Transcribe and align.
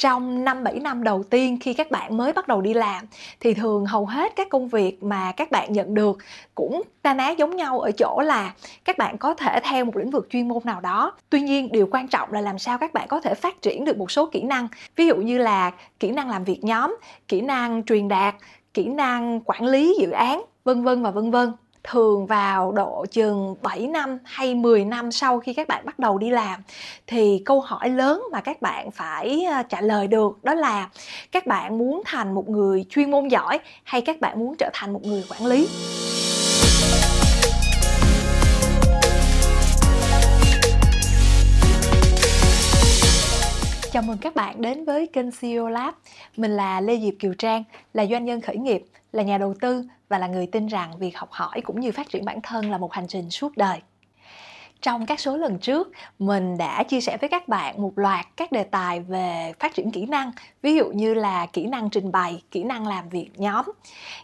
trong 0.00 0.44
năm 0.44 0.64
7 0.64 0.80
năm 0.80 1.02
đầu 1.02 1.22
tiên 1.22 1.58
khi 1.60 1.74
các 1.74 1.90
bạn 1.90 2.16
mới 2.16 2.32
bắt 2.32 2.48
đầu 2.48 2.60
đi 2.60 2.74
làm 2.74 3.04
thì 3.40 3.54
thường 3.54 3.86
hầu 3.86 4.06
hết 4.06 4.32
các 4.36 4.48
công 4.50 4.68
việc 4.68 5.02
mà 5.02 5.32
các 5.32 5.50
bạn 5.50 5.72
nhận 5.72 5.94
được 5.94 6.18
cũng 6.54 6.82
ta 7.02 7.14
ná 7.14 7.30
giống 7.30 7.56
nhau 7.56 7.80
ở 7.80 7.90
chỗ 7.90 8.20
là 8.20 8.54
các 8.84 8.98
bạn 8.98 9.18
có 9.18 9.34
thể 9.34 9.60
theo 9.62 9.84
một 9.84 9.96
lĩnh 9.96 10.10
vực 10.10 10.26
chuyên 10.30 10.48
môn 10.48 10.58
nào 10.64 10.80
đó. 10.80 11.12
Tuy 11.30 11.40
nhiên 11.40 11.72
điều 11.72 11.88
quan 11.90 12.08
trọng 12.08 12.32
là 12.32 12.40
làm 12.40 12.58
sao 12.58 12.78
các 12.78 12.92
bạn 12.92 13.08
có 13.08 13.20
thể 13.20 13.34
phát 13.34 13.62
triển 13.62 13.84
được 13.84 13.98
một 13.98 14.10
số 14.10 14.26
kỹ 14.26 14.42
năng, 14.42 14.68
ví 14.96 15.06
dụ 15.06 15.16
như 15.16 15.38
là 15.38 15.70
kỹ 16.00 16.10
năng 16.10 16.30
làm 16.30 16.44
việc 16.44 16.64
nhóm, 16.64 16.96
kỹ 17.28 17.40
năng 17.40 17.82
truyền 17.84 18.08
đạt, 18.08 18.34
kỹ 18.74 18.84
năng 18.84 19.40
quản 19.40 19.66
lý 19.66 19.96
dự 20.00 20.10
án, 20.10 20.42
vân 20.64 20.84
vân 20.84 21.02
và 21.02 21.10
vân 21.10 21.30
vân 21.30 21.52
thường 21.84 22.26
vào 22.26 22.72
độ 22.72 23.06
chừng 23.10 23.54
7 23.62 23.86
năm 23.86 24.18
hay 24.24 24.54
10 24.54 24.84
năm 24.84 25.12
sau 25.12 25.40
khi 25.40 25.54
các 25.54 25.68
bạn 25.68 25.86
bắt 25.86 25.98
đầu 25.98 26.18
đi 26.18 26.30
làm. 26.30 26.62
Thì 27.06 27.42
câu 27.44 27.60
hỏi 27.60 27.88
lớn 27.88 28.22
mà 28.32 28.40
các 28.40 28.62
bạn 28.62 28.90
phải 28.90 29.44
ờ, 29.44 29.62
trả 29.62 29.80
lời 29.80 30.06
được 30.08 30.44
đó 30.44 30.54
là 30.54 30.90
các 31.32 31.46
bạn 31.46 31.78
muốn 31.78 32.02
thành 32.06 32.34
một 32.34 32.48
người 32.48 32.84
chuyên 32.90 33.10
môn 33.10 33.28
giỏi 33.28 33.58
hay 33.84 34.00
các 34.00 34.20
bạn 34.20 34.38
muốn 34.38 34.54
trở 34.58 34.70
thành 34.72 34.92
một 34.92 35.04
người 35.04 35.24
quản 35.28 35.46
lý? 35.46 35.68
Chào 43.92 44.02
mừng 44.02 44.18
các 44.18 44.34
bạn 44.34 44.62
đến 44.62 44.84
với 44.84 45.06
kênh 45.06 45.32
CEO 45.40 45.68
Lab. 45.68 45.94
Mình 46.36 46.50
là 46.50 46.80
Lê 46.80 46.96
Diệp 47.00 47.14
Kiều 47.18 47.34
Trang, 47.34 47.64
là 47.94 48.06
doanh 48.06 48.24
nhân 48.24 48.40
khởi 48.40 48.56
nghiệp, 48.56 48.84
là 49.12 49.22
nhà 49.22 49.38
đầu 49.38 49.54
tư 49.60 49.84
và 50.08 50.18
là 50.18 50.26
người 50.26 50.46
tin 50.46 50.66
rằng 50.66 50.98
việc 50.98 51.18
học 51.18 51.28
hỏi 51.32 51.60
cũng 51.60 51.80
như 51.80 51.92
phát 51.92 52.08
triển 52.10 52.24
bản 52.24 52.40
thân 52.42 52.70
là 52.70 52.78
một 52.78 52.92
hành 52.92 53.08
trình 53.08 53.30
suốt 53.30 53.56
đời. 53.56 53.80
Trong 54.82 55.06
các 55.06 55.20
số 55.20 55.36
lần 55.36 55.58
trước 55.58 55.90
mình 56.18 56.58
đã 56.58 56.82
chia 56.82 57.00
sẻ 57.00 57.16
với 57.20 57.28
các 57.28 57.48
bạn 57.48 57.82
một 57.82 57.92
loạt 57.96 58.26
các 58.36 58.52
đề 58.52 58.64
tài 58.64 59.00
về 59.00 59.52
phát 59.58 59.74
triển 59.74 59.90
kỹ 59.90 60.06
năng 60.06 60.32
ví 60.62 60.76
dụ 60.76 60.84
như 60.90 61.14
là 61.14 61.46
kỹ 61.46 61.66
năng 61.66 61.90
trình 61.90 62.12
bày 62.12 62.42
kỹ 62.50 62.64
năng 62.64 62.86
làm 62.86 63.08
việc 63.08 63.30
nhóm. 63.36 63.64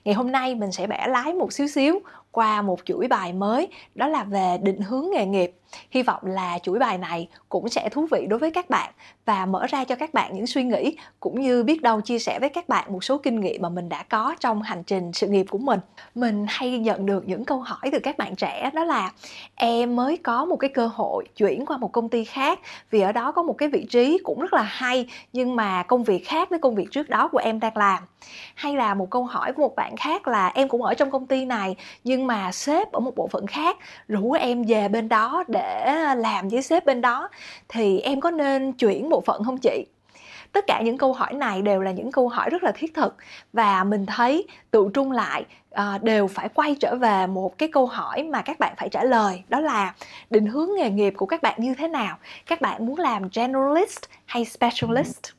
Ngày 0.05 0.15
hôm 0.15 0.33
nay 0.33 0.55
mình 0.55 0.73
sẽ 0.73 0.87
bẻ 0.87 1.07
lái 1.07 1.33
một 1.33 1.53
xíu 1.53 1.69
xíu 1.69 2.01
qua 2.31 2.63
một 2.63 2.79
chuỗi 2.85 3.09
bài 3.09 3.33
mới 3.33 3.69
đó 3.95 4.07
là 4.07 4.25
về 4.25 4.59
định 4.63 4.81
hướng 4.81 5.11
nghề 5.11 5.27
nghiệp 5.27 5.53
hy 5.91 6.03
vọng 6.03 6.21
là 6.23 6.59
chuỗi 6.59 6.79
bài 6.79 6.99
này 6.99 7.29
cũng 7.49 7.69
sẽ 7.69 7.89
thú 7.89 8.07
vị 8.11 8.27
đối 8.29 8.39
với 8.39 8.51
các 8.51 8.71
bạn 8.71 8.93
và 9.25 9.47
mở 9.47 9.67
ra 9.67 9.85
cho 9.85 9.95
các 9.95 10.15
bạn 10.15 10.35
những 10.35 10.47
suy 10.47 10.63
nghĩ 10.63 10.97
cũng 11.21 11.41
như 11.41 11.63
biết 11.63 11.83
đâu 11.83 12.01
chia 12.01 12.19
sẻ 12.19 12.39
với 12.39 12.49
các 12.49 12.69
bạn 12.69 12.93
một 12.93 13.05
số 13.05 13.19
kinh 13.19 13.41
nghiệm 13.41 13.63
mà 13.63 13.69
mình 13.69 13.89
đã 13.89 14.03
có 14.03 14.35
trong 14.41 14.63
hành 14.63 14.83
trình 14.83 15.13
sự 15.13 15.29
nghiệp 15.29 15.47
của 15.51 15.59
mình. 15.59 15.81
Mình 16.15 16.47
hay 16.49 16.79
nhận 16.79 17.07
được 17.07 17.29
những 17.29 17.45
câu 17.45 17.61
hỏi 17.61 17.91
từ 17.93 17.99
các 17.99 18.19
bạn 18.19 18.37
trẻ, 18.37 18.71
đó 18.75 18.85
là 18.85 19.13
em 19.55 19.97
mới 19.97 20.17
có 20.17 20.45
một 20.45 20.57
cái 20.57 20.71
cơ 20.71 20.87
hội 20.87 21.25
chuyển 21.37 21.67
qua 21.67 21.77
một 21.77 21.93
công 21.93 22.09
ty 22.09 22.25
khác 22.25 22.61
vì 22.91 23.01
ở 23.01 23.13
đó 23.13 23.33
có 23.33 23.43
một 23.43 23.59
cái 23.59 23.69
vị 23.69 23.87
trí 23.91 24.19
cũng 24.25 24.41
rất 24.41 24.53
là 24.53 24.63
hay, 24.63 25.07
nhưng 25.33 25.57
mà 25.57 25.83
công 25.83 26.05
việc 26.05 26.29
khác 26.29 26.51
với 26.51 26.59
công 26.59 26.75
việc 26.75 26.91
trước 26.91 27.09
đó 27.09 27.29
của 27.29 27.39
em 27.39 27.61
đang 27.61 27.77
làm. 27.77 28.03
Hay 28.55 28.75
là 28.75 28.95
một 28.95 29.11
câu 29.11 29.25
hỏi 29.25 29.53
của 29.53 29.63
một 29.63 29.77
bạn 29.77 29.97
khác 29.97 30.29
là 30.29 30.49
em 30.55 30.69
cũng 30.69 30.83
ở 30.83 30.95
trong 30.95 31.11
công 31.11 31.27
ty 31.27 31.45
này, 31.45 31.77
nhưng 32.05 32.27
mà 32.27 32.53
sếp 32.53 32.93
ở 32.93 33.01
một 33.01 33.17
bộ 33.17 33.29
phận 33.29 33.47
khác, 33.47 33.77
rủ 34.09 34.33
em 34.33 34.63
về 34.63 34.89
bên 34.89 35.09
đó 35.09 35.45
để 35.49 35.56
để 35.57 35.83
à, 35.83 36.15
làm 36.15 36.49
với 36.49 36.63
sếp 36.63 36.87
bên 36.87 37.01
đó 37.01 37.29
thì 37.69 38.01
em 38.01 38.21
có 38.21 38.31
nên 38.31 38.73
chuyển 38.73 39.09
bộ 39.09 39.21
phận 39.21 39.45
không 39.45 39.59
chị? 39.59 39.87
Tất 40.53 40.67
cả 40.67 40.81
những 40.81 40.99
câu 40.99 41.13
hỏi 41.13 41.33
này 41.33 41.63
đều 41.63 41.81
là 41.81 41.91
những 41.91 42.13
câu 42.13 42.29
hỏi 42.29 42.51
rất 42.51 42.63
là 42.63 42.73
thiết 42.73 42.95
thực 42.95 43.17
và 43.53 43.85
mình 43.85 44.07
thấy 44.07 44.47
tự 44.71 44.89
trung 44.95 45.13
lại 45.13 45.45
à, 45.71 45.99
đều 46.03 46.27
phải 46.27 46.49
quay 46.49 46.77
trở 46.81 46.97
về 46.97 47.27
một 47.27 47.59
cái 47.59 47.69
câu 47.73 47.87
hỏi 47.87 48.23
mà 48.23 48.43
các 48.43 48.59
bạn 48.59 48.75
phải 48.77 48.89
trả 48.89 49.05
lời 49.05 49.43
đó 49.49 49.61
là 49.61 49.95
định 50.31 50.47
hướng 50.47 50.69
nghề 50.77 50.91
nghiệp 50.91 51.15
của 51.17 51.27
các 51.27 51.43
bạn 51.43 51.55
như 51.59 51.75
thế 51.75 51.89
nào? 51.89 52.17
Các 52.47 52.61
bạn 52.61 52.87
muốn 52.87 52.99
làm 52.99 53.23
generalist 53.33 53.99
hay 54.25 54.45
specialist? 54.45 55.33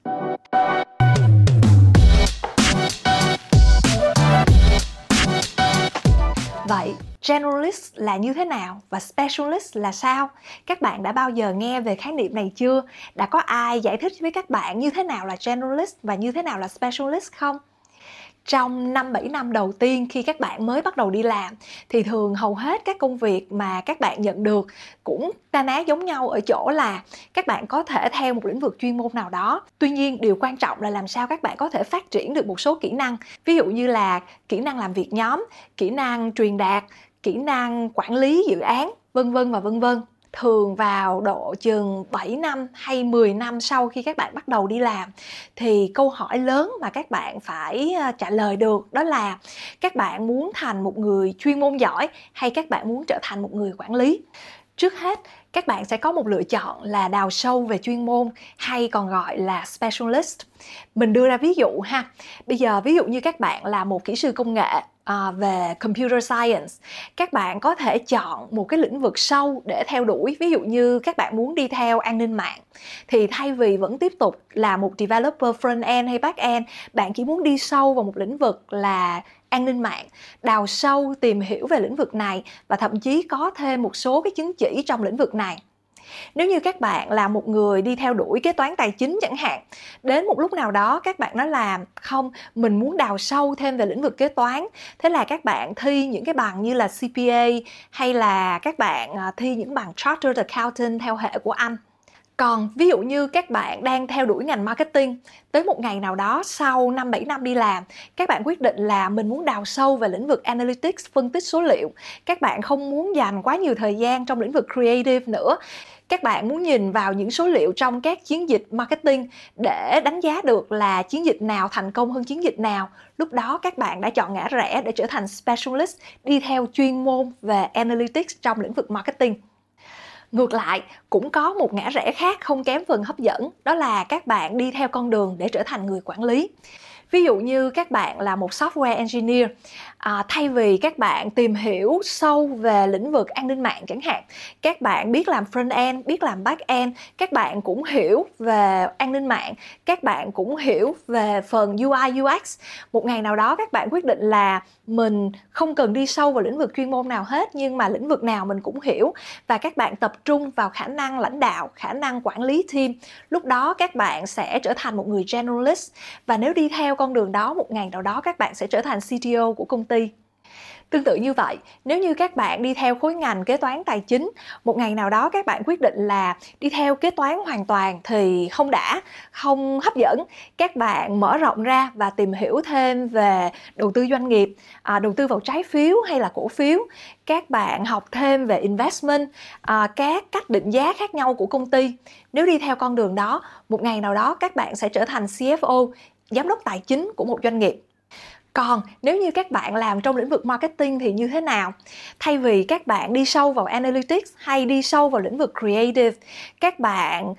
Vậy, 6.68 6.94
generalist 7.28 7.94
là 7.96 8.18
như 8.18 8.34
thế 8.34 8.46
nào 8.46 8.82
và 8.90 9.00
specialist 9.00 9.78
là 9.78 9.92
sao? 9.92 10.30
Các 10.66 10.82
bạn 10.82 11.04
đã 11.04 11.12
bao 11.12 11.30
giờ 11.30 11.54
nghe 11.54 11.82
về 11.82 11.96
khái 11.96 12.14
niệm 12.14 12.36
này 12.36 12.52
chưa? 12.56 12.84
Đã 13.16 13.26
có 13.26 13.40
ai 13.40 13.80
giải 13.80 13.98
thích 13.98 14.14
với 14.20 14.32
các 14.32 14.50
bạn 14.50 14.80
như 14.80 14.90
thế 14.90 15.04
nào 15.04 15.26
là 15.26 15.36
generalist 15.46 15.96
và 16.04 16.16
như 16.16 16.32
thế 16.32 16.44
nào 16.44 16.60
là 16.60 16.68
specialist 16.68 17.32
không? 17.32 17.58
Trong 18.48 18.94
năm 18.94 19.14
7 19.14 19.30
năm 19.30 19.52
đầu 19.52 19.72
tiên 19.72 20.08
khi 20.10 20.24
các 20.24 20.40
bạn 20.40 20.66
mới 20.66 20.82
bắt 20.82 20.98
đầu 20.98 21.10
đi 21.10 21.24
làm 21.24 21.54
thì 21.90 22.04
thường 22.04 22.36
hầu 22.36 22.56
hết 22.56 22.82
các 22.86 22.98
công 22.98 23.18
việc 23.18 23.52
mà 23.52 23.82
các 23.82 24.00
bạn 24.00 24.22
nhận 24.22 24.44
được 24.44 24.68
cũng 25.04 25.32
na 25.52 25.64
ná 25.64 25.80
giống 25.80 26.06
nhau 26.06 26.30
ở 26.30 26.40
chỗ 26.40 26.70
là 26.70 27.04
các 27.34 27.48
bạn 27.48 27.68
có 27.68 27.84
thể 27.84 28.10
theo 28.14 28.34
một 28.34 28.46
lĩnh 28.46 28.60
vực 28.60 28.76
chuyên 28.80 28.98
môn 28.98 29.08
nào 29.14 29.30
đó. 29.30 29.62
Tuy 29.80 29.90
nhiên 29.90 30.22
điều 30.22 30.38
quan 30.40 30.58
trọng 30.58 30.82
là 30.82 30.90
làm 30.90 31.08
sao 31.08 31.28
các 31.28 31.42
bạn 31.42 31.58
có 31.58 31.70
thể 31.70 31.84
phát 31.84 32.12
triển 32.12 32.34
được 32.34 32.48
một 32.48 32.60
số 32.60 32.76
kỹ 32.76 32.92
năng, 32.92 33.18
ví 33.46 33.56
dụ 33.56 33.66
như 33.66 33.88
là 33.88 34.20
kỹ 34.50 34.60
năng 34.60 34.80
làm 34.80 34.94
việc 34.94 35.14
nhóm, 35.14 35.46
kỹ 35.78 35.90
năng 35.90 36.34
truyền 36.34 36.58
đạt, 36.58 36.84
kỹ 37.24 37.34
năng 37.34 37.90
quản 37.90 38.14
lý 38.16 38.46
dự 38.50 38.60
án, 38.60 38.94
vân 39.14 39.34
vân 39.34 39.52
và 39.52 39.60
vân 39.60 39.80
vân 39.80 40.02
thường 40.40 40.76
vào 40.76 41.22
độ 41.22 41.56
chừng 41.60 42.04
7 42.12 42.36
năm 42.36 42.68
hay 42.74 43.04
10 43.04 43.34
năm 43.34 43.62
sau 43.62 43.90
khi 43.90 44.04
các 44.04 44.18
bạn 44.18 44.36
bắt 44.36 44.48
đầu 44.48 44.68
đi 44.68 44.80
làm. 44.80 45.12
Thì 45.56 45.92
câu 45.94 46.10
hỏi 46.10 46.38
lớn 46.38 46.72
mà 46.82 46.90
các 46.90 47.12
bạn 47.12 47.40
phải 47.40 47.94
ờ, 47.94 48.12
trả 48.12 48.30
lời 48.30 48.56
được 48.56 48.94
đó 48.94 49.04
là 49.04 49.38
các 49.82 49.96
bạn 49.96 50.28
muốn 50.28 50.52
thành 50.54 50.84
một 50.84 50.98
người 50.98 51.34
chuyên 51.40 51.60
môn 51.60 51.78
giỏi 51.78 52.08
hay 52.34 52.50
các 52.50 52.70
bạn 52.70 52.88
muốn 52.88 53.04
trở 53.08 53.20
thành 53.22 53.42
một 53.42 53.54
người 53.54 53.72
quản 53.78 53.96
lý? 53.96 54.22
Trước 54.78 55.00
hết 55.00 55.20
các 55.58 55.68
bạn 55.68 55.86
sẽ 55.86 55.98
có 55.98 56.12
một 56.12 56.28
lựa 56.28 56.44
chọn 56.44 56.84
là 56.84 57.08
đào 57.08 57.30
sâu 57.30 57.62
về 57.62 57.78
chuyên 57.78 58.06
môn 58.06 58.30
hay 58.58 58.88
còn 58.88 59.10
gọi 59.10 59.38
là 59.38 59.66
specialist. 59.66 60.40
Mình 60.96 61.14
đưa 61.14 61.28
ra 61.28 61.38
ví 61.38 61.54
dụ 61.54 61.80
ha. 61.80 62.06
Bây 62.48 62.58
giờ 62.58 62.82
ví 62.84 62.96
dụ 62.96 63.06
như 63.06 63.22
các 63.22 63.40
bạn 63.40 63.66
là 63.66 63.84
một 63.84 64.06
kỹ 64.06 64.16
sư 64.16 64.32
công 64.32 64.54
nghệ 64.54 64.82
à, 65.04 65.32
về 65.32 65.74
computer 65.80 66.26
science 66.26 66.74
các 67.18 67.34
bạn 67.34 67.60
có 67.60 67.76
thể 67.76 67.98
chọn 67.98 68.48
một 68.52 68.64
cái 68.64 68.80
lĩnh 68.80 69.00
vực 69.00 69.18
sâu 69.18 69.62
để 69.66 69.84
theo 69.88 70.06
đuổi. 70.06 70.38
Ví 70.40 70.52
dụ 70.52 70.60
như 70.60 71.00
các 71.00 71.18
bạn 71.18 71.36
muốn 71.36 71.56
đi 71.56 71.68
theo 71.68 72.00
an 72.00 72.18
ninh 72.18 72.34
mạng 72.34 72.60
thì 73.08 73.28
thay 73.32 73.52
vì 73.52 73.78
vẫn 73.78 73.98
tiếp 73.98 74.14
tục 74.20 74.42
là 74.54 74.78
một 74.78 74.92
developer 74.98 75.56
front 75.56 75.84
end 75.84 76.10
hay 76.10 76.18
back 76.18 76.38
end 76.38 76.66
bạn 76.94 77.14
chỉ 77.14 77.26
muốn 77.26 77.44
đi 77.44 77.58
sâu 77.58 77.94
vào 77.94 78.04
một 78.04 78.18
lĩnh 78.18 78.38
vực 78.38 78.74
là 78.74 79.22
an 79.50 79.66
ninh 79.66 79.82
mạng, 79.82 80.06
đào 80.44 80.68
sâu, 80.68 81.14
tìm 81.22 81.40
hiểu 81.40 81.68
về 81.68 81.80
lĩnh 81.80 81.96
vực 81.96 82.16
này 82.16 82.44
và 82.68 82.76
thậm 82.76 83.00
chí 83.00 83.24
có 83.24 83.52
thêm 83.56 83.82
một 83.82 83.96
số 83.96 84.22
cái 84.22 84.32
chứng 84.32 84.54
chỉ 84.54 84.84
trong 84.86 85.04
lĩnh 85.04 85.18
vực 85.18 85.36
này. 85.36 85.62
Nếu 86.36 86.48
như 86.48 86.60
các 86.60 86.82
bạn 86.82 87.12
là 87.12 87.28
một 87.28 87.48
người 87.48 87.82
đi 87.82 87.96
theo 87.96 88.14
đuổi 88.14 88.40
kế 88.40 88.54
toán 88.54 88.76
tài 88.76 88.92
chính 88.92 89.20
chẳng 89.22 89.36
hạn, 89.36 89.64
đến 90.04 90.26
một 90.26 90.40
lúc 90.40 90.54
nào 90.54 90.72
đó 90.72 91.00
các 91.00 91.20
bạn 91.20 91.38
nói 91.38 91.48
là 91.48 91.80
không, 91.96 92.32
mình 92.56 92.80
muốn 92.80 92.98
đào 92.98 93.18
sâu 93.18 93.56
thêm 93.56 93.78
về 93.78 93.86
lĩnh 93.86 94.02
vực 94.02 94.18
kế 94.18 94.28
toán, 94.28 94.68
thế 95.00 95.10
là 95.10 95.24
các 95.24 95.46
bạn 95.46 95.74
thi 95.76 96.08
những 96.08 96.26
cái 96.26 96.34
bằng 96.34 96.62
như 96.62 96.74
là 96.74 96.88
cpa 96.88 97.68
hay 97.90 98.14
là 98.14 98.60
các 98.60 98.78
bạn 98.78 99.14
à, 99.14 99.32
thi 99.38 99.56
những 99.56 99.74
bằng 99.74 99.94
chartered 99.96 100.38
accountant 100.38 101.02
theo 101.02 101.16
hệ 101.16 101.32
của 101.44 101.52
anh 101.52 101.78
còn 102.38 102.70
ví 102.76 102.88
dụ 102.88 102.98
như 102.98 103.28
các 103.28 103.50
bạn 103.50 103.84
đang 103.84 104.08
theo 104.08 104.26
đuổi 104.26 104.46
ngành 104.46 104.66
marketing, 104.66 105.18
tới 105.52 105.64
một 105.64 105.80
ngày 105.80 106.00
nào 106.00 106.16
đó 106.16 106.42
sau 106.46 106.92
5 106.92 107.12
7 107.12 107.26
năm 107.26 107.44
đi 107.44 107.56
làm, 107.56 107.84
các 108.16 108.30
bạn 108.30 108.42
quyết 108.46 108.62
định 108.62 108.76
là 108.78 109.10
mình 109.10 109.30
muốn 109.30 109.46
đào 109.46 109.66
sâu 109.66 109.96
về 109.96 110.08
lĩnh 110.08 110.28
vực 110.28 110.44
analytics, 110.44 111.06
phân 111.14 111.30
tích 111.30 111.44
số 111.44 111.62
liệu. 111.62 111.92
Các 112.26 112.42
bạn 112.42 112.62
không 112.62 112.90
muốn 112.90 113.16
dành 113.16 113.42
quá 113.42 113.56
nhiều 113.56 113.76
thời 113.76 113.96
gian 113.96 114.26
trong 114.26 114.42
lĩnh 114.42 114.52
vực 114.52 114.68
creative 114.74 115.26
nữa. 115.26 115.58
Các 116.10 116.24
bạn 116.24 116.48
muốn 116.48 116.64
nhìn 116.64 116.92
vào 116.92 117.14
những 117.14 117.32
số 117.32 117.48
liệu 117.48 117.72
trong 117.72 118.02
các 118.02 118.26
chiến 118.26 118.50
dịch 118.50 118.68
marketing 118.72 119.28
để 119.64 120.02
đánh 120.06 120.20
giá 120.20 120.42
được 120.44 120.72
là 120.72 121.02
chiến 121.02 121.26
dịch 121.26 121.42
nào 121.42 121.68
thành 121.72 121.92
công 121.92 122.12
hơn 122.12 122.24
chiến 122.24 122.44
dịch 122.44 122.60
nào. 122.60 122.90
Lúc 123.18 123.34
đó 123.34 123.60
các 123.62 123.78
bạn 123.78 124.02
đã 124.02 124.10
chọn 124.10 124.34
ngã 124.34 124.48
rẽ 124.52 124.82
để 124.86 124.92
trở 124.92 125.06
thành 125.10 125.28
specialist 125.28 125.98
đi 126.24 126.40
theo 126.40 126.66
chuyên 126.74 127.04
môn 127.04 127.32
về 127.42 127.64
analytics 127.64 128.36
trong 128.42 128.62
lĩnh 128.62 128.74
vực 128.74 128.92
marketing 128.92 129.36
ngược 130.32 130.54
lại, 130.54 130.82
cũng 131.10 131.30
có 131.30 131.54
một 131.54 131.74
ngã 131.74 131.90
rẽ 131.90 132.12
khác 132.16 132.42
không 132.42 132.64
kém 132.64 132.86
phần 132.86 133.04
hấp 133.04 133.20
dẫn, 133.20 133.50
đó 133.64 133.76
là 133.76 134.04
các 134.04 134.28
bạn 134.28 134.58
đi 134.58 134.72
theo 134.72 134.88
con 134.88 135.10
đường 135.10 135.36
để 135.38 135.50
trở 135.50 135.64
thành 135.66 135.86
người 135.86 136.02
quản 136.06 136.24
lý 136.24 136.50
ví 137.12 137.24
dụ 137.24 137.36
như 137.36 137.70
các 137.70 137.92
bạn 137.92 138.22
là 138.22 138.36
một 138.36 138.52
software 138.52 138.96
engineer 138.96 139.50
à, 139.98 140.24
thay 140.30 140.50
vì 140.50 140.78
các 140.78 140.98
bạn 140.98 141.30
tìm 141.30 141.56
hiểu 141.56 142.00
sâu 142.04 142.48
về 142.48 142.88
lĩnh 142.88 143.12
vực 143.12 143.30
an 143.30 143.48
ninh 143.48 143.64
mạng 143.64 143.84
chẳng 143.88 144.02
hạn 144.02 144.24
các 144.62 144.82
bạn 144.82 145.12
biết 145.12 145.28
làm 145.28 145.44
front 145.52 145.72
end 145.72 146.06
biết 146.06 146.24
làm 146.24 146.44
back 146.44 146.68
end 146.68 146.94
các 147.18 147.32
bạn 147.32 147.62
cũng 147.62 147.84
hiểu 147.84 148.26
về 148.40 148.88
an 148.98 149.12
ninh 149.12 149.28
mạng 149.28 149.54
các 149.86 150.04
bạn 150.04 150.32
cũng 150.32 150.56
hiểu 150.56 150.96
về 151.08 151.42
phần 151.42 151.78
UI 151.78 152.22
UX 152.22 152.60
một 152.94 153.06
ngày 153.06 153.22
nào 153.22 153.36
đó 153.36 153.56
các 153.56 153.72
bạn 153.72 153.90
quyết 153.92 154.06
định 154.06 154.20
là 154.20 154.62
mình 154.88 155.32
không 155.50 155.76
cần 155.76 155.94
đi 155.94 156.06
sâu 156.06 156.32
vào 156.32 156.44
lĩnh 156.44 156.58
vực 156.58 156.72
chuyên 156.76 156.92
môn 156.92 157.08
nào 157.08 157.24
hết 157.28 157.56
nhưng 157.56 157.78
mà 157.78 157.90
lĩnh 157.90 158.08
vực 158.08 158.24
nào 158.24 158.46
mình 158.46 158.62
cũng 158.62 158.82
hiểu 158.82 159.14
và 159.48 159.58
các 159.58 159.78
bạn 159.78 159.96
tập 159.96 160.14
trung 160.26 160.52
vào 160.52 160.70
khả 160.70 160.88
năng 160.88 161.20
lãnh 161.20 161.40
đạo 161.40 161.70
khả 161.76 161.94
năng 161.94 162.22
quản 162.22 162.42
lý 162.42 162.66
team. 162.74 162.94
Lúc 163.30 163.46
đó 163.46 163.74
các 163.74 163.96
bạn 163.96 164.28
sẽ 164.28 164.60
trở 164.60 164.74
thành 164.78 164.96
một 164.96 165.08
người 165.08 165.26
generalist 165.32 165.92
và 166.26 166.38
nếu 166.38 166.54
đi 166.54 166.70
theo 166.70 166.96
con 166.98 167.14
đường 167.14 167.32
đó 167.32 167.54
một 167.54 167.72
ngày 167.72 167.90
nào 167.92 168.02
đó 168.02 168.22
các 168.22 168.38
bạn 168.38 168.56
sẽ 168.56 168.68
trở 168.68 168.82
thành 168.82 169.00
CTO 169.00 169.54
của 169.54 169.66
công 169.66 169.84
ty 169.84 170.10
Tương 170.90 171.04
tự 171.04 171.16
như 171.16 171.34
vậy, 171.34 171.58
nếu 171.86 172.00
như 172.00 172.14
các 172.14 172.36
bạn 172.36 172.62
đi 172.62 172.74
theo 172.74 172.96
khối 172.96 173.16
ngành 173.16 173.46
kế 173.46 173.58
toán 173.58 173.84
tài 173.84 174.00
chính, 174.00 174.32
một 174.64 174.78
ngày 174.78 174.96
nào 174.96 175.10
đó 175.10 175.30
các 175.30 175.46
bạn 175.46 175.62
quyết 175.66 175.82
định 175.82 175.94
là 175.98 176.38
đi 176.60 176.70
theo 176.70 176.96
kế 176.96 177.12
toán 177.12 177.38
hoàn 177.46 177.66
toàn 177.66 178.00
thì 178.04 178.50
không 178.50 178.72
đã, 178.72 179.02
không 179.32 179.80
hấp 179.80 179.96
dẫn. 179.96 180.24
Các 180.58 180.76
bạn 180.76 181.20
mở 181.20 181.38
rộng 181.38 181.64
ra 181.64 181.92
và 181.96 182.10
tìm 182.10 182.34
hiểu 182.34 182.62
thêm 182.66 183.08
về 183.08 183.50
đầu 183.76 183.92
tư 183.92 184.08
doanh 184.10 184.30
nghiệp, 184.30 184.56
à, 184.82 185.00
đầu 185.00 185.14
tư 185.14 185.28
vào 185.28 185.40
trái 185.40 185.64
phiếu 185.64 185.96
hay 186.02 186.20
là 186.20 186.32
cổ 186.34 186.48
phiếu. 186.48 186.80
Các 187.26 187.50
bạn 187.50 187.86
học 187.86 188.06
thêm 188.12 188.48
về 188.48 188.60
investment, 188.60 189.30
à, 189.62 189.88
các 189.96 190.24
cách 190.32 190.50
định 190.50 190.70
giá 190.70 190.94
khác 190.94 191.16
nhau 191.16 191.34
của 191.34 191.46
công 191.46 191.70
ty. 191.70 191.94
Nếu 192.34 192.46
đi 192.46 192.60
theo 192.60 192.76
con 192.76 192.96
đường 192.96 193.16
đó, 193.16 193.42
một 193.70 193.82
ngày 193.82 194.02
nào 194.02 194.14
đó 194.14 194.36
các 194.36 194.56
bạn 194.56 194.76
sẽ 194.76 194.90
trở 194.90 195.06
thành 195.06 195.26
CFO, 195.26 195.92
giám 196.30 196.48
đốc 196.48 196.60
tài 196.64 196.80
chính 196.80 197.12
của 197.16 197.26
một 197.26 197.40
doanh 197.44 197.60
nghiệp. 197.60 197.82
Còn 198.54 198.82
nếu 199.02 199.18
như 199.18 199.32
các 199.32 199.52
bạn 199.52 199.76
làm 199.76 200.02
trong 200.02 200.16
lĩnh 200.18 200.30
vực 200.30 200.46
marketing 200.46 201.00
thì 201.00 201.12
như 201.12 201.28
thế 201.28 201.42
nào? 201.42 201.74
Thay 202.20 202.38
vì 202.38 202.64
các 202.64 202.88
bạn 202.88 203.14
đi 203.14 203.26
sâu 203.26 203.54
vào 203.54 203.66
analytics 203.66 204.32
hay 204.36 204.66
đi 204.66 204.82
sâu 204.82 205.10
vào 205.10 205.22
lĩnh 205.22 205.38
vực 205.38 205.54
creative, 205.60 206.18
các 206.62 206.80
bạn 206.80 207.34